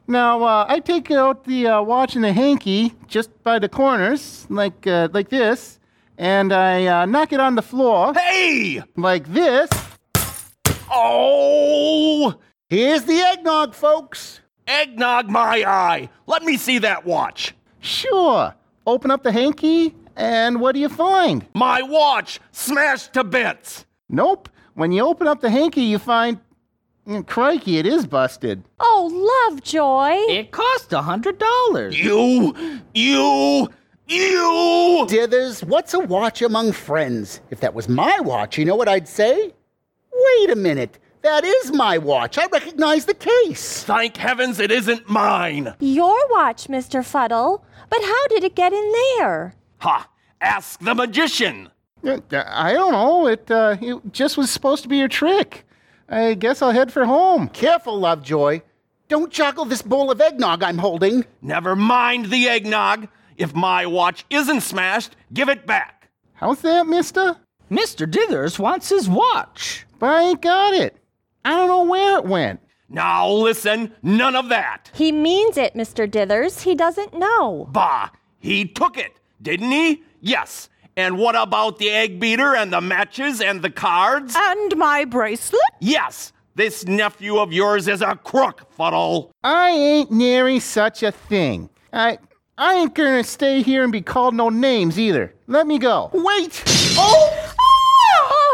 Now, 0.07 0.43
uh, 0.43 0.65
I 0.67 0.79
take 0.81 1.09
out 1.09 1.45
the 1.45 1.67
uh, 1.67 1.81
watch 1.81 2.15
and 2.15 2.23
the 2.25 2.33
hanky 2.33 2.93
just 3.07 3.31
by 3.43 3.59
the 3.59 3.69
corners, 3.69 4.45
like 4.49 4.85
uh, 4.85 5.07
like 5.13 5.29
this, 5.29 5.79
and 6.17 6.51
I 6.51 6.85
uh, 6.85 7.05
knock 7.05 7.31
it 7.31 7.39
on 7.39 7.55
the 7.55 7.61
floor 7.61 8.13
Hey! 8.13 8.83
like 8.97 9.25
this. 9.31 9.69
Oh! 10.91 12.35
Here's 12.67 13.03
the 13.03 13.19
eggnog, 13.21 13.73
folks. 13.73 14.41
Eggnog 14.69 15.29
my 15.29 15.63
eye. 15.65 16.09
Let 16.27 16.43
me 16.43 16.55
see 16.55 16.77
that 16.77 17.03
watch. 17.03 17.55
Sure. 17.79 18.53
Open 18.85 19.09
up 19.09 19.23
the 19.23 19.31
hanky, 19.31 19.95
and 20.15 20.61
what 20.61 20.73
do 20.73 20.79
you 20.79 20.89
find? 20.89 21.45
My 21.55 21.81
watch 21.81 22.39
smashed 22.51 23.13
to 23.13 23.23
bits. 23.23 23.85
Nope. 24.09 24.47
When 24.75 24.91
you 24.91 25.05
open 25.05 25.27
up 25.27 25.41
the 25.41 25.49
hanky, 25.49 25.81
you 25.81 25.97
find. 25.97 26.39
Mm, 27.07 27.25
Crikey, 27.25 27.77
it 27.79 27.87
is 27.87 28.05
busted. 28.05 28.63
Oh, 28.79 29.47
Lovejoy. 29.49 30.31
It 30.31 30.51
cost 30.51 30.93
a 30.93 31.01
hundred 31.01 31.39
dollars. 31.39 31.99
You, 31.99 32.53
you, 32.93 33.67
you! 34.07 35.05
Dithers, 35.09 35.63
what's 35.63 35.95
a 35.95 35.99
watch 35.99 36.43
among 36.43 36.73
friends? 36.73 37.41
If 37.49 37.59
that 37.61 37.73
was 37.73 37.89
my 37.89 38.19
watch, 38.19 38.57
you 38.59 38.65
know 38.65 38.75
what 38.75 38.87
I'd 38.87 39.07
say? 39.07 39.51
Wait 40.13 40.49
a 40.51 40.55
minute. 40.55 40.99
That 41.21 41.43
is 41.43 41.71
my 41.71 41.97
watch. 41.97 42.37
I 42.37 42.45
recognize 42.45 43.05
the 43.05 43.13
case. 43.13 43.83
Thank 43.83 44.17
heavens 44.17 44.59
it 44.59 44.71
isn't 44.71 45.09
mine. 45.09 45.73
Your 45.79 46.17
watch, 46.29 46.67
Mr. 46.67 47.03
Fuddle. 47.03 47.65
But 47.89 48.01
how 48.01 48.27
did 48.27 48.43
it 48.43 48.55
get 48.55 48.71
in 48.71 48.91
there? 49.17 49.53
Ha! 49.79 50.07
Ask 50.41 50.79
the 50.79 50.95
magician. 50.95 51.69
Uh, 52.05 52.19
I 52.31 52.73
don't 52.73 52.93
know. 52.93 53.27
It, 53.27 53.51
uh, 53.51 53.75
it 53.81 54.13
just 54.13 54.37
was 54.37 54.49
supposed 54.49 54.83
to 54.83 54.89
be 54.89 55.01
a 55.01 55.09
trick. 55.09 55.65
I 56.07 56.33
guess 56.35 56.61
I'll 56.61 56.71
head 56.71 56.91
for 56.91 57.05
home. 57.05 57.49
Careful, 57.49 57.99
Lovejoy. 57.99 58.61
Don't 59.09 59.33
joggle 59.33 59.67
this 59.67 59.81
bowl 59.81 60.11
of 60.11 60.21
eggnog 60.21 60.63
I'm 60.63 60.77
holding. 60.77 61.25
Never 61.41 61.75
mind 61.75 62.27
the 62.29 62.47
eggnog. 62.47 63.07
If 63.37 63.55
my 63.55 63.85
watch 63.85 64.25
isn't 64.29 64.61
smashed, 64.61 65.15
give 65.33 65.49
it 65.49 65.65
back. 65.65 66.09
How's 66.33 66.61
that, 66.61 66.87
mister? 66.87 67.35
Mr. 67.69 68.09
Dithers 68.09 68.59
wants 68.59 68.89
his 68.89 69.09
watch. 69.09 69.85
But 69.97 70.09
I 70.11 70.23
ain't 70.29 70.41
got 70.41 70.73
it. 70.73 70.98
I 71.49 71.55
don't 71.55 71.67
know 71.67 71.83
where 71.83 72.17
it 72.19 72.25
went. 72.25 72.59
Now 72.89 73.27
listen, 73.27 73.91
none 74.03 74.35
of 74.35 74.49
that. 74.49 74.91
He 74.93 75.11
means 75.11 75.57
it, 75.57 75.73
Mr. 75.73 76.07
Dithers. 76.07 76.61
He 76.61 76.75
doesn't 76.75 77.15
know. 77.15 77.67
Bah, 77.71 78.09
he 78.37 78.65
took 78.65 78.99
it, 78.99 79.13
didn't 79.41 79.71
he? 79.71 80.03
Yes. 80.21 80.69
And 80.95 81.17
what 81.17 81.35
about 81.35 81.79
the 81.79 81.89
egg 81.89 82.19
beater 82.19 82.55
and 82.55 82.71
the 82.71 82.81
matches 82.81 83.41
and 83.41 83.63
the 83.63 83.71
cards? 83.71 84.35
And 84.37 84.77
my 84.77 85.05
bracelet? 85.05 85.59
Yes. 85.79 86.33
This 86.53 86.85
nephew 86.85 87.39
of 87.39 87.51
yours 87.51 87.87
is 87.87 88.03
a 88.03 88.15
crook, 88.15 88.71
Fuddle. 88.77 89.31
I 89.43 89.71
ain't 89.71 90.11
nary 90.11 90.59
such 90.59 91.01
a 91.01 91.11
thing. 91.11 91.71
I 91.91 92.19
I 92.59 92.75
ain't 92.75 92.93
gonna 92.93 93.23
stay 93.23 93.63
here 93.63 93.81
and 93.83 93.91
be 93.91 94.01
called 94.01 94.35
no 94.35 94.49
names 94.49 94.99
either. 94.99 95.33
Let 95.47 95.65
me 95.65 95.79
go. 95.79 96.11
Wait! 96.13 96.63
Oh! 96.95 97.53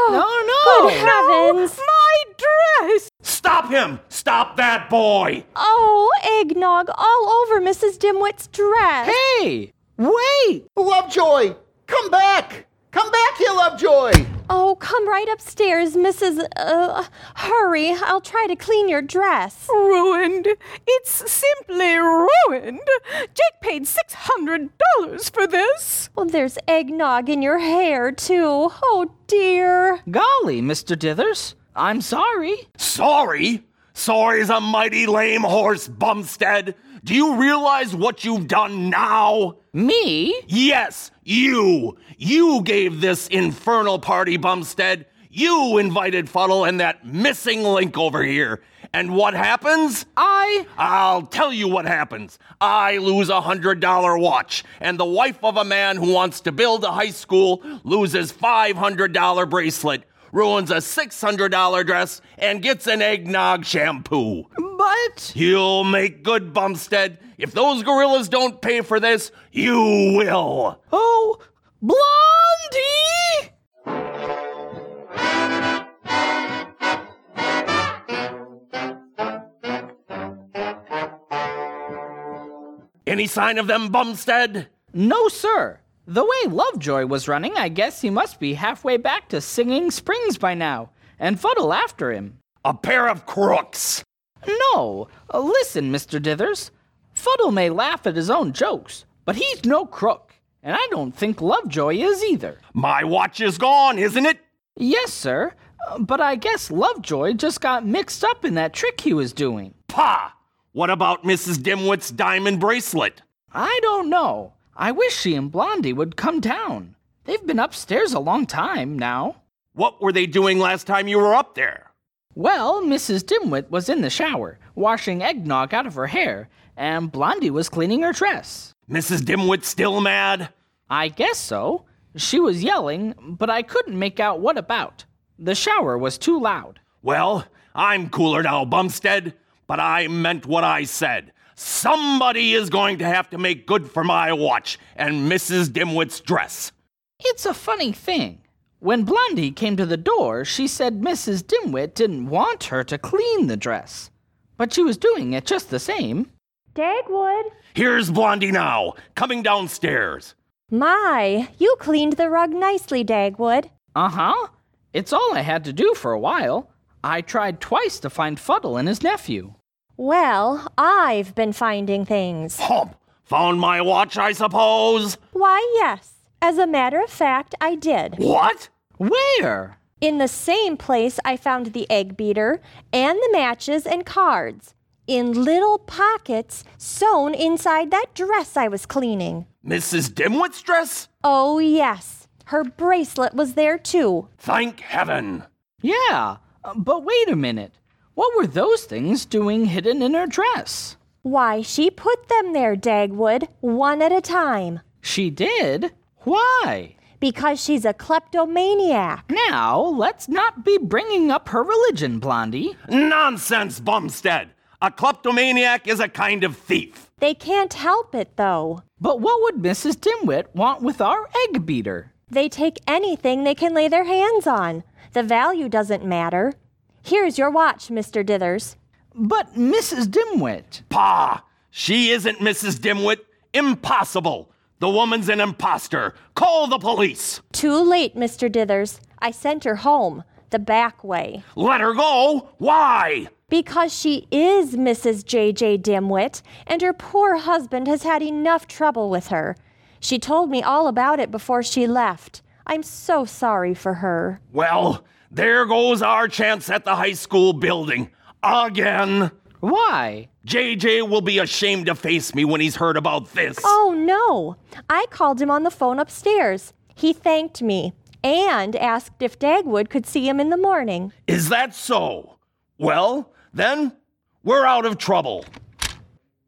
Oh, 0.08 0.10
No, 0.12 0.19
no. 0.53 0.89
Good 0.89 0.99
heavens. 0.99 1.77
My 1.77 1.94
dress! 2.38 3.10
Stop 3.21 3.69
him! 3.69 4.00
Stop 4.10 4.58
that 4.58 4.89
boy! 4.89 5.43
Oh, 5.56 6.12
eggnog 6.41 6.89
all 6.93 7.30
over 7.30 7.62
Mrs. 7.62 7.98
Dimwit's 7.98 8.48
dress. 8.48 9.13
Hey, 9.39 9.71
wait. 9.98 10.67
Lovejoy! 10.76 11.56
Come 11.88 12.10
back! 12.10 12.67
Come 12.91 13.12
back 13.12 13.38
here, 13.38 13.52
Lovejoy! 13.52 14.26
Oh, 14.50 14.76
come 14.80 15.10
right 15.10 15.28
upstairs, 15.28 15.95
Mrs. 15.95 16.45
Uh, 16.56 17.04
hurry. 17.36 17.91
I'll 17.91 18.21
try 18.21 18.45
to 18.48 18.56
clean 18.56 18.88
your 18.88 19.02
dress. 19.02 19.67
Ruined. 19.69 20.48
It's 20.88 21.32
simply 21.32 21.95
ruined. 21.98 22.88
Jake 23.34 23.62
paid 23.62 23.84
$600 23.86 25.32
for 25.34 25.48
this. 25.48 26.10
Well, 26.15 26.28
there's 26.28 26.58
eggnog 26.67 27.28
in 27.28 27.41
your 27.41 27.58
hair, 27.60 28.12
too. 28.12 28.69
Oh, 28.84 29.12
dear. 29.28 30.02
Golly, 30.10 30.62
Mr. 30.62 30.95
Dithers, 30.95 31.56
I'm 31.75 32.01
sorry. 32.01 32.55
Sorry? 32.77 33.63
Sorry's 33.93 34.49
a 34.49 34.59
mighty 34.59 35.05
lame 35.07 35.41
horse, 35.41 35.88
Bumstead. 35.88 36.75
Do 37.03 37.13
you 37.13 37.35
realize 37.35 37.95
what 37.95 38.23
you've 38.23 38.47
done 38.47 38.89
now? 38.89 39.57
Me? 39.73 40.33
Yes, 40.47 41.11
you. 41.23 41.97
You 42.17 42.61
gave 42.63 43.01
this 43.01 43.27
infernal 43.27 43.99
party, 43.99 44.38
Bumstead. 44.38 45.05
You 45.29 45.77
invited 45.77 46.29
Fuddle 46.29 46.63
and 46.63 46.79
that 46.79 47.05
missing 47.05 47.61
link 47.63 47.97
over 47.97 48.23
here. 48.23 48.61
And 48.93 49.13
what 49.13 49.33
happens? 49.33 50.05
I. 50.15 50.65
I'll 50.77 51.23
tell 51.23 51.51
you 51.51 51.67
what 51.67 51.85
happens. 51.85 52.39
I 52.61 52.97
lose 52.97 53.27
a 53.27 53.41
hundred 53.41 53.81
dollar 53.81 54.17
watch, 54.17 54.63
and 54.79 54.97
the 54.97 55.05
wife 55.05 55.43
of 55.43 55.57
a 55.57 55.65
man 55.65 55.97
who 55.97 56.13
wants 56.13 56.39
to 56.41 56.53
build 56.53 56.85
a 56.85 56.91
high 56.91 57.09
school 57.09 57.61
loses 57.83 58.31
five 58.31 58.77
hundred 58.77 59.11
dollar 59.11 59.45
bracelet, 59.45 60.03
ruins 60.31 60.71
a 60.71 60.81
six 60.81 61.21
hundred 61.21 61.49
dollar 61.49 61.83
dress, 61.83 62.21
and 62.38 62.61
gets 62.61 62.88
an 62.88 63.01
eggnog 63.01 63.65
shampoo. 63.65 64.45
But. 64.77 65.31
You'll 65.35 65.83
make 65.83 66.23
good, 66.23 66.53
Bumstead. 66.53 67.19
If 67.38 67.51
those 67.51 67.83
gorillas 67.83 68.29
don't 68.29 68.61
pay 68.61 68.81
for 68.81 68.99
this, 68.99 69.31
you 69.51 70.15
will. 70.17 70.81
Oh, 70.91 71.38
Blondie! 71.81 72.01
Any 83.07 83.27
sign 83.27 83.57
of 83.57 83.67
them, 83.67 83.89
Bumstead? 83.89 84.67
No, 84.93 85.27
sir. 85.27 85.79
The 86.07 86.23
way 86.23 86.51
Lovejoy 86.51 87.07
was 87.07 87.27
running, 87.27 87.57
I 87.57 87.67
guess 87.67 88.01
he 88.01 88.11
must 88.11 88.39
be 88.39 88.53
halfway 88.53 88.97
back 88.97 89.27
to 89.29 89.41
Singing 89.41 89.89
Springs 89.89 90.37
by 90.37 90.53
now, 90.53 90.91
and 91.17 91.39
Fuddle 91.39 91.73
after 91.73 92.11
him. 92.11 92.37
A 92.63 92.75
pair 92.75 93.07
of 93.07 93.25
crooks. 93.25 94.03
No, 94.47 95.07
uh, 95.33 95.39
listen, 95.39 95.91
Mr. 95.91 96.21
Dithers. 96.21 96.69
Fuddle 97.13 97.51
may 97.51 97.71
laugh 97.71 98.05
at 98.05 98.15
his 98.15 98.29
own 98.29 98.53
jokes, 98.53 99.05
but 99.25 99.35
he's 99.35 99.65
no 99.65 99.83
crook, 99.85 100.35
and 100.61 100.75
I 100.75 100.87
don't 100.91 101.15
think 101.15 101.41
Lovejoy 101.41 101.95
is 101.95 102.23
either. 102.23 102.59
My 102.73 103.03
watch 103.03 103.41
is 103.41 103.57
gone, 103.57 103.97
isn't 103.97 104.27
it? 104.27 104.37
Yes, 104.75 105.11
sir, 105.11 105.53
uh, 105.87 105.97
but 105.97 106.21
I 106.21 106.35
guess 106.35 106.69
Lovejoy 106.69 107.33
just 107.33 107.61
got 107.61 107.87
mixed 107.87 108.23
up 108.23 108.45
in 108.45 108.53
that 108.55 108.73
trick 108.73 109.01
he 109.01 109.13
was 109.13 109.33
doing. 109.33 109.73
Pah! 109.87 110.33
What 110.71 110.91
about 110.91 111.23
Mrs. 111.23 111.57
Dimwit's 111.57 112.11
diamond 112.11 112.59
bracelet? 112.59 113.23
I 113.51 113.79
don't 113.81 114.09
know. 114.09 114.54
I 114.77 114.91
wish 114.91 115.15
she 115.15 115.35
and 115.35 115.49
Blondie 115.49 115.93
would 115.93 116.17
come 116.17 116.41
down. 116.41 116.95
They've 117.23 117.45
been 117.45 117.59
upstairs 117.59 118.13
a 118.13 118.19
long 118.19 118.45
time 118.45 118.99
now. 118.99 119.38
What 119.73 120.01
were 120.01 120.11
they 120.11 120.25
doing 120.25 120.59
last 120.59 120.85
time 120.85 121.07
you 121.07 121.17
were 121.17 121.33
up 121.33 121.55
there? 121.55 121.91
Well, 122.33 122.81
Mrs. 122.81 123.23
Dimwit 123.23 123.69
was 123.69 123.88
in 123.88 124.01
the 124.01 124.09
shower, 124.09 124.59
washing 124.75 125.23
eggnog 125.23 125.73
out 125.73 125.88
of 125.88 125.95
her 125.95 126.07
hair, 126.07 126.49
and 126.75 127.09
Blondie 127.09 127.49
was 127.49 127.69
cleaning 127.69 128.01
her 128.01 128.11
dress. 128.11 128.73
Mrs. 128.89 129.19
Dimwit 129.19 129.63
still 129.63 130.01
mad? 130.01 130.49
I 130.89 131.07
guess 131.07 131.38
so. 131.38 131.85
She 132.17 132.41
was 132.41 132.61
yelling, 132.63 133.15
but 133.39 133.49
I 133.49 133.61
couldn't 133.61 133.97
make 133.97 134.19
out 134.19 134.41
what 134.41 134.57
about. 134.57 135.05
The 135.39 135.55
shower 135.55 135.97
was 135.97 136.17
too 136.17 136.39
loud. 136.39 136.81
Well, 137.01 137.45
I'm 137.73 138.09
cooler 138.09 138.43
now, 138.43 138.65
Bumstead, 138.65 139.33
but 139.67 139.79
I 139.79 140.07
meant 140.09 140.45
what 140.45 140.65
I 140.65 140.83
said. 140.83 141.31
Somebody 141.55 142.53
is 142.53 142.69
going 142.69 142.97
to 142.97 143.05
have 143.05 143.29
to 143.29 143.37
make 143.37 143.65
good 143.65 143.89
for 143.89 144.03
my 144.03 144.33
watch 144.33 144.77
and 144.95 145.31
Mrs. 145.31 145.69
Dimwit's 145.69 146.19
dress. 146.19 146.73
It's 147.19 147.45
a 147.45 147.53
funny 147.53 147.93
thing. 147.93 148.41
When 148.79 149.03
Blondie 149.03 149.51
came 149.51 149.77
to 149.77 149.85
the 149.85 149.95
door, 149.95 150.43
she 150.43 150.67
said 150.67 151.01
Mrs. 151.01 151.43
Dimwit 151.43 151.93
didn't 151.93 152.27
want 152.27 152.65
her 152.65 152.83
to 152.83 152.97
clean 152.97 153.47
the 153.47 153.55
dress, 153.55 154.11
but 154.57 154.73
she 154.73 154.83
was 154.83 154.97
doing 154.97 155.31
it 155.31 155.45
just 155.45 155.69
the 155.69 155.79
same. 155.79 156.29
Dagwood. 156.75 157.43
Here's 157.73 158.11
Blondie 158.11 158.51
now, 158.51 158.95
coming 159.15 159.41
downstairs. 159.41 160.35
My, 160.69 161.47
you 161.57 161.77
cleaned 161.79 162.13
the 162.13 162.29
rug 162.29 162.51
nicely, 162.51 163.03
Dagwood. 163.05 163.69
Uh 163.95 164.09
huh. 164.09 164.47
It's 164.91 165.13
all 165.13 165.33
I 165.33 165.41
had 165.41 165.63
to 165.65 165.73
do 165.73 165.93
for 165.93 166.11
a 166.11 166.19
while. 166.19 166.69
I 167.01 167.21
tried 167.21 167.61
twice 167.61 167.97
to 167.99 168.09
find 168.09 168.37
Fuddle 168.37 168.77
and 168.77 168.89
his 168.89 169.01
nephew. 169.01 169.53
Well, 169.97 170.71
I've 170.77 171.36
been 171.36 171.53
finding 171.53 172.05
things. 172.05 172.60
Hump! 172.60 172.95
Found 173.25 173.60
my 173.60 173.81
watch, 173.81 174.17
I 174.17 174.34
suppose? 174.34 175.17
Why, 175.31 175.60
yes. 175.75 176.13
As 176.41 176.58
a 176.58 176.67
matter 176.67 177.01
of 177.01 177.10
fact, 177.10 177.55
I 177.60 177.75
did. 177.75 178.15
What? 178.17 178.69
Where? 178.97 179.77
In 180.01 180.17
the 180.17 180.27
same 180.27 180.77
place 180.77 181.19
I 181.25 181.38
found 181.38 181.67
the 181.67 181.89
egg 181.89 182.17
beater 182.17 182.62
and 182.93 183.17
the 183.17 183.29
matches 183.31 183.86
and 183.88 184.05
cards. 184.05 184.73
In 185.08 185.43
little 185.43 185.79
pockets 185.79 186.63
sewn 186.77 187.34
inside 187.34 187.89
that 187.91 188.13
dress 188.13 188.58
I 188.58 188.67
was 188.67 188.86
cleaning. 188.86 189.45
Mrs. 189.65 190.10
Dimwit's 190.10 190.62
dress? 190.62 191.08
Oh, 191.23 191.58
yes. 191.60 192.27
Her 192.45 192.63
bracelet 192.63 193.34
was 193.34 193.53
there 193.53 193.77
too. 193.77 194.27
Thank 194.38 194.81
heaven. 194.81 195.43
Yeah, 195.81 196.38
but 196.75 197.03
wait 197.03 197.29
a 197.29 197.36
minute. 197.36 197.73
What 198.15 198.36
were 198.38 198.47
those 198.47 198.86
things 198.86 199.25
doing 199.25 199.65
hidden 199.65 200.01
in 200.01 200.13
her 200.13 200.25
dress? 200.25 200.95
Why, 201.21 201.62
she 201.62 201.89
put 201.89 202.30
them 202.30 202.54
there, 202.54 202.75
Dagwood, 202.78 203.47
one 203.60 204.01
at 204.01 204.13
a 204.13 204.21
time. 204.21 204.80
She 205.01 205.30
did? 205.30 205.91
Why? 206.19 206.95
Because 207.19 207.62
she's 207.62 207.84
a 207.84 207.93
kleptomaniac. 207.93 209.25
Now, 209.49 209.80
let's 209.80 210.30
not 210.30 210.63
be 210.63 210.78
bringing 210.78 211.30
up 211.30 211.49
her 211.49 211.62
religion, 211.62 212.19
Blondie. 212.19 212.78
Nonsense, 212.88 213.80
Bumstead. 213.82 214.51
A 214.82 214.91
kleptomaniac 214.91 215.88
is 215.88 215.99
a 215.99 216.08
kind 216.08 216.43
of 216.43 216.56
thief. 216.56 217.12
They 217.19 217.34
can't 217.34 217.73
help 217.73 218.15
it, 218.15 218.38
though. 218.38 218.84
But 219.01 219.19
what 219.19 219.41
would 219.41 219.63
Mrs. 219.63 219.95
Dimwit 219.95 220.54
want 220.54 220.82
with 220.82 221.01
our 221.01 221.28
egg 221.43 221.65
beater? 221.65 222.13
They 222.30 222.47
take 222.47 222.80
anything 222.88 223.43
they 223.43 223.56
can 223.56 223.73
lay 223.73 223.88
their 223.88 224.06
hands 224.06 224.47
on. 224.47 224.84
The 225.13 225.23
value 225.23 225.69
doesn't 225.69 226.06
matter. 226.06 226.54
Here's 227.05 227.37
your 227.37 227.51
watch, 227.51 227.89
Mr. 227.89 228.25
Dithers. 228.25 228.77
But 229.13 229.53
Mrs. 229.53 230.07
Dimwit. 230.07 230.81
Pah! 230.89 231.41
She 231.69 232.09
isn't 232.09 232.39
Mrs. 232.39 232.79
Dimwit. 232.79 233.19
Impossible. 233.53 234.49
The 234.79 234.89
woman's 234.89 235.29
an 235.29 235.39
impostor. 235.39 236.15
Call 236.33 236.65
the 236.65 236.79
police. 236.79 237.41
Too 237.51 237.77
late, 237.77 238.15
Mr. 238.15 238.51
Dithers. 238.51 238.99
I 239.19 239.29
sent 239.29 239.65
her 239.65 239.75
home, 239.75 240.23
the 240.49 240.57
back 240.57 241.03
way. 241.03 241.43
Let 241.55 241.79
her 241.79 241.93
go. 241.93 242.49
Why? 242.57 243.27
Because 243.49 243.93
she 243.93 244.27
is 244.31 244.75
Mrs. 244.75 245.23
J.J. 245.23 245.77
Dimwit, 245.77 246.41
and 246.65 246.81
her 246.81 246.91
poor 246.91 247.35
husband 247.35 247.87
has 247.87 248.01
had 248.01 248.23
enough 248.23 248.67
trouble 248.67 249.11
with 249.11 249.27
her. 249.27 249.55
She 249.99 250.17
told 250.17 250.49
me 250.49 250.63
all 250.63 250.87
about 250.87 251.19
it 251.19 251.29
before 251.29 251.61
she 251.61 251.85
left. 251.85 252.41
I'm 252.65 252.81
so 252.81 253.25
sorry 253.25 253.75
for 253.75 253.95
her. 253.95 254.41
Well, 254.51 255.05
there 255.36 255.65
goes 255.65 256.02
our 256.02 256.28
chance 256.28 256.69
at 256.69 256.86
the 256.86 256.95
high 256.95 257.13
school 257.13 257.52
building. 257.54 258.10
Again. 258.41 259.32
Why? 259.60 260.30
JJ 260.48 261.10
will 261.10 261.21
be 261.21 261.39
ashamed 261.39 261.88
to 261.88 261.95
face 261.95 262.34
me 262.34 262.45
when 262.45 262.62
he's 262.62 262.76
heard 262.78 262.95
about 262.98 263.34
this. 263.34 263.58
Oh, 263.63 263.93
no. 263.98 264.56
I 264.89 265.08
called 265.10 265.41
him 265.41 265.52
on 265.52 265.63
the 265.63 265.71
phone 265.71 266.00
upstairs. 266.00 266.74
He 266.95 267.12
thanked 267.12 267.62
me 267.62 267.93
and 268.24 268.76
asked 268.76 269.21
if 269.21 269.38
Dagwood 269.38 269.89
could 269.89 270.06
see 270.06 270.28
him 270.28 270.39
in 270.39 270.52
the 270.52 270.58
morning. 270.58 271.12
Is 271.28 271.50
that 271.50 271.76
so? 271.76 272.38
Well, 272.78 273.34
then, 273.54 273.95
we're 274.43 274.65
out 274.65 274.86
of 274.86 274.98
trouble. 274.98 275.45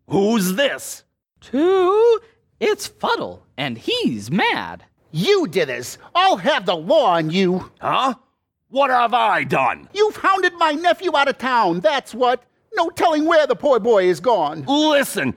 Who's 0.10 0.54
this? 0.54 1.04
Two? 1.42 2.20
It's 2.60 2.88
Fuddle, 2.88 3.44
and 3.58 3.78
he's 3.78 4.32
mad. 4.32 4.86
You 5.12 5.48
did 5.48 5.68
this. 5.68 5.98
I'll 6.16 6.38
have 6.38 6.66
the 6.66 6.76
law 6.76 7.16
on 7.16 7.30
you. 7.32 7.72
Huh? 7.82 8.16
What 8.70 8.90
have 8.90 9.14
I 9.14 9.44
done? 9.44 9.88
You've 9.94 10.18
hounded 10.18 10.54
my 10.56 10.72
nephew 10.74 11.16
out 11.16 11.30
of 11.30 11.38
town, 11.38 11.80
that's 11.80 12.14
what. 12.14 12.44
No 12.74 12.90
telling 12.90 13.26
where 13.26 13.48
the 13.48 13.56
poor 13.56 13.80
boy 13.80 14.04
is 14.06 14.20
gone. 14.20 14.64
Listen, 14.68 15.34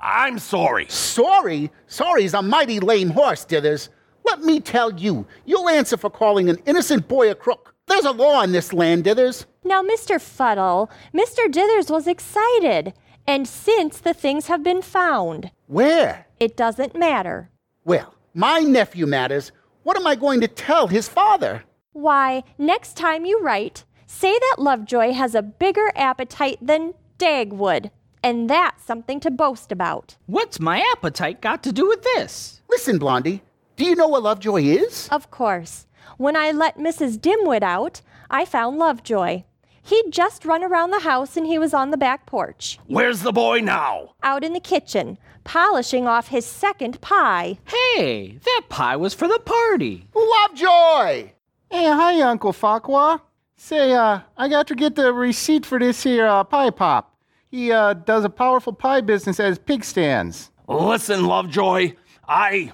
I'm 0.00 0.38
sorry. 0.38 0.86
Sorry? 0.88 1.70
Sorry's 1.86 2.34
a 2.34 2.42
mighty 2.42 2.80
lame 2.80 3.10
horse, 3.10 3.46
Dithers. 3.46 3.88
Let 4.24 4.40
me 4.42 4.58
tell 4.60 4.92
you, 4.92 5.26
you'll 5.44 5.68
answer 5.68 5.96
for 5.96 6.10
calling 6.10 6.48
an 6.50 6.58
innocent 6.66 7.06
boy 7.06 7.30
a 7.30 7.34
crook. 7.34 7.74
There's 7.86 8.04
a 8.04 8.10
law 8.10 8.42
in 8.42 8.50
this 8.50 8.72
land, 8.72 9.04
Dithers. 9.04 9.46
Now, 9.62 9.82
Mr. 9.82 10.20
Fuddle, 10.20 10.90
Mr. 11.14 11.46
Dithers 11.48 11.88
was 11.90 12.06
excited. 12.08 12.92
And 13.28 13.46
since 13.48 13.98
the 14.00 14.14
things 14.14 14.46
have 14.48 14.62
been 14.62 14.82
found, 14.82 15.50
Where? 15.66 16.26
it 16.40 16.56
doesn't 16.56 16.96
matter. 16.96 17.50
Well, 17.84 18.14
my 18.34 18.60
nephew 18.60 19.06
matters. 19.06 19.52
What 19.84 19.96
am 19.96 20.06
I 20.06 20.14
going 20.16 20.40
to 20.40 20.48
tell 20.48 20.88
his 20.88 21.08
father? 21.08 21.62
Why, 21.96 22.44
next 22.58 22.94
time 22.94 23.24
you 23.24 23.40
write, 23.40 23.84
say 24.06 24.38
that 24.38 24.56
Lovejoy 24.58 25.12
has 25.12 25.34
a 25.34 25.40
bigger 25.40 25.90
appetite 25.96 26.58
than 26.60 26.92
Dagwood. 27.18 27.90
And 28.22 28.50
that's 28.50 28.84
something 28.84 29.18
to 29.20 29.30
boast 29.30 29.72
about. 29.72 30.16
What's 30.26 30.60
my 30.60 30.84
appetite 30.92 31.40
got 31.40 31.62
to 31.62 31.72
do 31.72 31.88
with 31.88 32.02
this? 32.02 32.60
Listen, 32.68 32.98
Blondie, 32.98 33.40
do 33.76 33.84
you 33.86 33.94
know 33.96 34.08
what 34.08 34.22
Lovejoy 34.24 34.62
is? 34.64 35.08
Of 35.10 35.30
course. 35.30 35.86
When 36.18 36.36
I 36.36 36.50
let 36.50 36.76
Mrs. 36.76 37.16
Dimwit 37.18 37.62
out, 37.62 38.02
I 38.30 38.44
found 38.44 38.76
Lovejoy. 38.78 39.44
He'd 39.82 40.10
just 40.10 40.44
run 40.44 40.62
around 40.62 40.90
the 40.90 41.00
house 41.00 41.34
and 41.34 41.46
he 41.46 41.58
was 41.58 41.72
on 41.72 41.92
the 41.92 41.96
back 41.96 42.26
porch, 42.26 42.78
Where's 42.88 43.22
the 43.22 43.32
boy 43.32 43.60
now? 43.60 44.12
out 44.22 44.44
in 44.44 44.52
the 44.52 44.60
kitchen, 44.60 45.16
polishing 45.44 46.06
off 46.06 46.28
his 46.28 46.44
second 46.44 47.00
pie. 47.00 47.56
Hey, 47.64 48.38
that 48.44 48.62
pie 48.68 48.96
was 48.96 49.14
for 49.14 49.28
the 49.28 49.38
party. 49.38 50.08
Lovejoy! 50.14 51.32
Hey, 51.70 51.86
hi, 51.86 52.20
Uncle 52.22 52.52
Farquhar. 52.52 53.20
Say, 53.56 53.92
uh, 53.92 54.20
I 54.36 54.48
got 54.48 54.66
to 54.68 54.74
get 54.74 54.94
the 54.94 55.12
receipt 55.12 55.66
for 55.66 55.78
this 55.78 56.02
here 56.02 56.26
uh, 56.26 56.44
pie 56.44 56.70
pop. 56.70 57.16
He 57.50 57.72
uh, 57.72 57.94
does 57.94 58.24
a 58.24 58.28
powerful 58.28 58.72
pie 58.72 59.00
business 59.00 59.40
at 59.40 59.48
his 59.48 59.58
pig 59.58 59.84
stands. 59.84 60.50
Listen, 60.68 61.26
Lovejoy, 61.26 61.94
I 62.28 62.72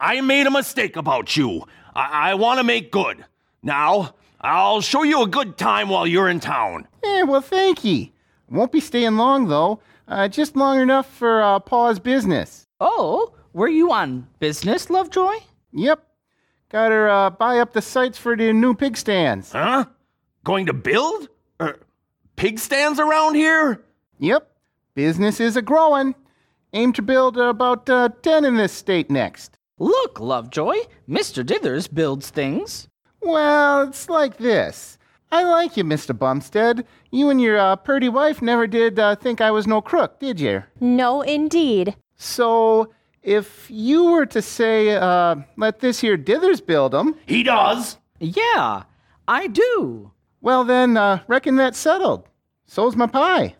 I 0.00 0.20
made 0.20 0.46
a 0.46 0.50
mistake 0.50 0.96
about 0.96 1.36
you. 1.36 1.64
I, 1.94 2.30
I 2.30 2.34
want 2.34 2.58
to 2.58 2.64
make 2.64 2.90
good. 2.92 3.24
Now, 3.62 4.14
I'll 4.40 4.80
show 4.80 5.02
you 5.02 5.22
a 5.22 5.26
good 5.26 5.56
time 5.58 5.88
while 5.88 6.06
you're 6.06 6.28
in 6.28 6.40
town. 6.40 6.86
Eh, 7.04 7.22
well, 7.22 7.40
thank 7.40 7.84
ye. 7.84 8.12
Won't 8.48 8.72
be 8.72 8.80
staying 8.80 9.16
long, 9.16 9.48
though. 9.48 9.80
Uh, 10.08 10.28
just 10.28 10.56
long 10.56 10.80
enough 10.80 11.12
for 11.12 11.42
uh, 11.42 11.58
Pa's 11.58 11.98
business. 11.98 12.64
Oh, 12.80 13.34
were 13.52 13.68
you 13.68 13.90
on 13.92 14.28
business, 14.38 14.88
Lovejoy? 14.88 15.34
Yep. 15.72 16.06
Got 16.68 16.90
her 16.90 17.08
uh, 17.08 17.30
buy 17.30 17.58
up 17.60 17.72
the 17.72 17.82
sites 17.82 18.18
for 18.18 18.36
the 18.36 18.52
new 18.52 18.74
pig 18.74 18.96
stands. 18.96 19.52
Huh? 19.52 19.84
Going 20.44 20.66
to 20.66 20.72
build? 20.72 21.28
Er, 21.60 21.78
pig 22.34 22.58
stands 22.58 22.98
around 22.98 23.36
here? 23.36 23.84
Yep. 24.18 24.50
Business 24.94 25.40
is 25.40 25.56
a 25.56 25.62
growing. 25.62 26.14
Aim 26.72 26.92
to 26.94 27.02
build 27.02 27.36
about 27.36 27.88
uh, 27.88 28.08
10 28.22 28.44
in 28.44 28.56
this 28.56 28.72
state 28.72 29.10
next. 29.10 29.56
Look, 29.78 30.18
Lovejoy, 30.18 30.76
Mr. 31.08 31.44
Dithers 31.44 31.92
builds 31.92 32.30
things. 32.30 32.88
Well, 33.20 33.88
it's 33.88 34.08
like 34.08 34.38
this. 34.38 34.98
I 35.30 35.42
like 35.42 35.76
you, 35.76 35.84
Mr. 35.84 36.16
Bumstead. 36.16 36.86
You 37.10 37.30
and 37.30 37.40
your 37.40 37.58
uh, 37.58 37.76
purty 37.76 38.08
wife 38.08 38.40
never 38.40 38.66
did 38.66 38.98
uh, 38.98 39.16
think 39.16 39.40
I 39.40 39.50
was 39.50 39.66
no 39.66 39.80
crook, 39.80 40.18
did 40.18 40.40
you? 40.40 40.64
No, 40.80 41.22
indeed. 41.22 41.96
So, 42.16 42.92
if 43.26 43.66
you 43.68 44.04
were 44.04 44.24
to 44.26 44.40
say, 44.40 44.94
uh, 44.96 45.36
let 45.56 45.80
this 45.80 46.00
here 46.00 46.16
Dithers 46.16 46.64
build 46.64 46.94
'em, 46.94 47.14
He 47.26 47.42
does. 47.42 47.98
Yeah, 48.20 48.84
I 49.28 49.48
do. 49.48 50.12
well 50.40 50.64
then, 50.64 50.96
uh, 50.96 51.20
reckon 51.26 51.56
that's 51.56 51.78
settled. 51.78 52.28
So's 52.66 52.94
my 52.96 53.06
pie. 53.08 53.56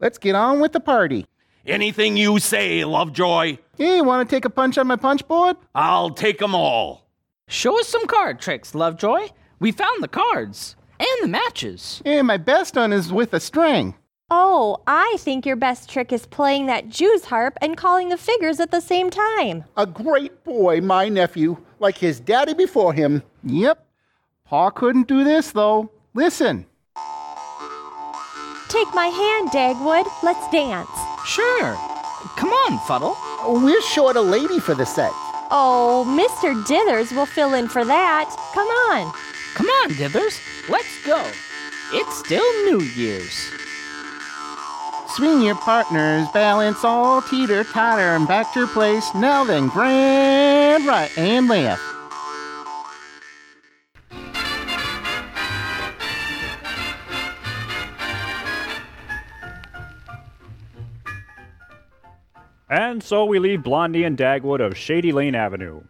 Let's 0.00 0.18
get 0.18 0.34
on 0.34 0.60
with 0.60 0.72
the 0.72 0.80
party. 0.80 1.26
Anything 1.66 2.16
you 2.16 2.38
say, 2.38 2.84
Lovejoy, 2.84 3.58
Hey, 3.78 4.00
want 4.00 4.28
to 4.28 4.34
take 4.36 4.44
a 4.44 4.50
punch 4.50 4.78
on 4.78 4.86
my 4.86 4.96
punch 4.96 5.26
board? 5.26 5.56
I'll 5.74 6.10
take 6.10 6.40
'em 6.40 6.54
all. 6.54 7.06
Show 7.48 7.78
us 7.80 7.88
some 7.88 8.06
card 8.06 8.38
tricks, 8.40 8.74
Lovejoy. 8.74 9.28
We 9.58 9.72
found 9.72 10.02
the 10.02 10.08
cards 10.08 10.76
and 10.98 11.08
the 11.22 11.28
matches. 11.28 12.00
Hey, 12.04 12.22
my 12.22 12.36
best 12.36 12.76
one 12.76 12.92
is 12.92 13.12
with 13.12 13.32
a 13.34 13.40
string. 13.40 13.94
Oh, 14.28 14.78
I 14.88 15.16
think 15.20 15.46
your 15.46 15.54
best 15.54 15.88
trick 15.88 16.12
is 16.12 16.26
playing 16.26 16.66
that 16.66 16.88
Jew's 16.88 17.26
harp 17.26 17.56
and 17.60 17.76
calling 17.76 18.08
the 18.08 18.16
figures 18.16 18.58
at 18.58 18.72
the 18.72 18.80
same 18.80 19.08
time. 19.08 19.62
A 19.76 19.86
great 19.86 20.42
boy, 20.42 20.80
my 20.80 21.08
nephew, 21.08 21.58
like 21.78 21.96
his 21.98 22.18
daddy 22.18 22.52
before 22.52 22.92
him. 22.92 23.22
Yep. 23.44 23.86
Pa 24.44 24.70
couldn't 24.70 25.06
do 25.06 25.22
this, 25.22 25.52
though. 25.52 25.92
Listen. 26.14 26.66
Take 28.68 28.92
my 28.94 29.06
hand, 29.06 29.50
Dagwood. 29.50 30.06
Let's 30.24 30.50
dance. 30.50 30.90
Sure. 31.24 31.74
Come 32.36 32.50
on, 32.50 32.80
Fuddle. 32.80 33.16
We're 33.62 33.82
short 33.82 34.16
a 34.16 34.20
lady 34.20 34.58
for 34.58 34.74
the 34.74 34.86
set. 34.86 35.12
Oh, 35.52 36.04
Mr. 36.08 36.60
Dithers 36.64 37.14
will 37.14 37.26
fill 37.26 37.54
in 37.54 37.68
for 37.68 37.84
that. 37.84 38.28
Come 38.52 38.66
on. 38.66 39.12
Come 39.54 39.68
on, 39.68 39.90
Dithers. 39.90 40.40
Let's 40.68 41.06
go. 41.06 41.24
It's 41.92 42.18
still 42.18 42.42
New 42.64 42.80
Year's. 42.80 43.52
Swing 45.16 45.40
your 45.40 45.54
partners, 45.54 46.28
balance 46.34 46.84
all 46.84 47.22
teeter 47.22 47.64
totter 47.64 48.16
and 48.16 48.28
back 48.28 48.52
to 48.52 48.60
your 48.60 48.68
place. 48.68 49.14
Now 49.14 49.44
then, 49.44 49.68
grand 49.68 50.84
right 50.84 51.10
and 51.16 51.48
left. 51.48 51.80
And 62.68 63.02
so 63.02 63.24
we 63.24 63.38
leave 63.38 63.62
Blondie 63.62 64.04
and 64.04 64.18
Dagwood 64.18 64.60
of 64.60 64.76
Shady 64.76 65.12
Lane 65.12 65.34
Avenue. 65.34 65.80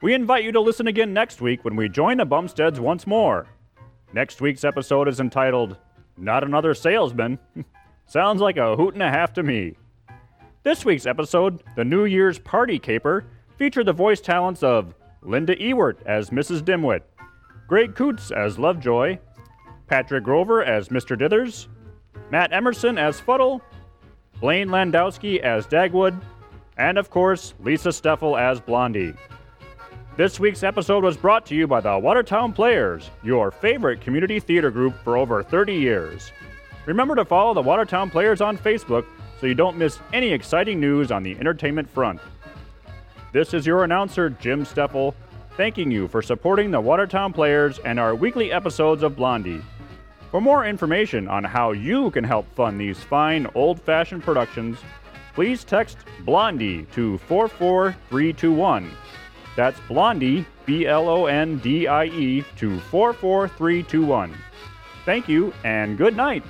We 0.00 0.14
invite 0.14 0.42
you 0.42 0.52
to 0.52 0.60
listen 0.60 0.86
again 0.86 1.12
next 1.12 1.42
week 1.42 1.66
when 1.66 1.76
we 1.76 1.90
join 1.90 2.16
the 2.16 2.24
Bumsteads 2.24 2.80
once 2.80 3.06
more. 3.06 3.46
Next 4.14 4.40
week's 4.40 4.64
episode 4.64 5.06
is 5.06 5.20
entitled 5.20 5.76
Not 6.16 6.44
Another 6.44 6.72
Salesman. 6.72 7.38
Sounds 8.06 8.40
like 8.40 8.56
a 8.56 8.76
hoot 8.76 8.94
and 8.94 9.02
a 9.02 9.10
half 9.10 9.32
to 9.34 9.42
me. 9.42 9.74
This 10.62 10.84
week's 10.84 11.06
episode, 11.06 11.62
The 11.76 11.84
New 11.84 12.04
Year's 12.04 12.38
Party 12.38 12.78
Caper, 12.78 13.24
featured 13.58 13.86
the 13.86 13.92
voice 13.92 14.20
talents 14.20 14.62
of 14.62 14.94
Linda 15.22 15.60
Ewart 15.60 15.98
as 16.06 16.30
Mrs. 16.30 16.62
Dimwit, 16.62 17.00
Greg 17.66 17.94
Coots 17.94 18.30
as 18.30 18.58
Lovejoy, 18.58 19.18
Patrick 19.86 20.24
Grover 20.24 20.64
as 20.64 20.88
Mr. 20.88 21.18
Dithers, 21.18 21.66
Matt 22.30 22.52
Emerson 22.52 22.98
as 22.98 23.20
Fuddle, 23.20 23.62
Blaine 24.40 24.68
Landowski 24.68 25.40
as 25.40 25.66
Dagwood, 25.66 26.20
and 26.76 26.98
of 26.98 27.10
course, 27.10 27.54
Lisa 27.60 27.90
Steffel 27.90 28.38
as 28.38 28.60
Blondie. 28.60 29.14
This 30.16 30.38
week's 30.38 30.62
episode 30.62 31.04
was 31.04 31.16
brought 31.16 31.44
to 31.46 31.54
you 31.54 31.66
by 31.66 31.80
the 31.80 31.98
Watertown 31.98 32.52
Players, 32.52 33.10
your 33.22 33.50
favorite 33.50 34.00
community 34.00 34.40
theater 34.40 34.70
group 34.70 34.94
for 35.02 35.16
over 35.16 35.42
30 35.42 35.74
years. 35.74 36.30
Remember 36.86 37.14
to 37.14 37.24
follow 37.24 37.54
the 37.54 37.62
Watertown 37.62 38.10
Players 38.10 38.40
on 38.40 38.58
Facebook 38.58 39.06
so 39.40 39.46
you 39.46 39.54
don't 39.54 39.78
miss 39.78 40.00
any 40.12 40.32
exciting 40.32 40.78
news 40.78 41.10
on 41.10 41.22
the 41.22 41.36
entertainment 41.38 41.88
front. 41.88 42.20
This 43.32 43.54
is 43.54 43.66
your 43.66 43.84
announcer, 43.84 44.30
Jim 44.30 44.64
Steffel, 44.64 45.14
thanking 45.56 45.90
you 45.90 46.08
for 46.08 46.20
supporting 46.20 46.70
the 46.70 46.80
Watertown 46.80 47.32
Players 47.32 47.78
and 47.80 47.98
our 47.98 48.14
weekly 48.14 48.52
episodes 48.52 49.02
of 49.02 49.16
Blondie. 49.16 49.62
For 50.30 50.40
more 50.40 50.66
information 50.66 51.26
on 51.26 51.42
how 51.42 51.72
you 51.72 52.10
can 52.10 52.24
help 52.24 52.46
fund 52.54 52.78
these 52.78 52.98
fine 52.98 53.46
old 53.54 53.80
fashioned 53.80 54.22
productions, 54.22 54.78
please 55.34 55.64
text 55.64 55.98
Blondie 56.24 56.84
to 56.92 57.18
44321. 57.18 58.90
That's 59.56 59.80
Blondie, 59.88 60.44
B 60.66 60.86
L 60.86 61.08
O 61.08 61.26
N 61.26 61.58
D 61.58 61.86
I 61.86 62.06
E, 62.06 62.44
to 62.56 62.78
44321. 62.80 64.34
Thank 65.04 65.28
you 65.28 65.52
and 65.64 65.96
good 65.96 66.16
night. 66.16 66.44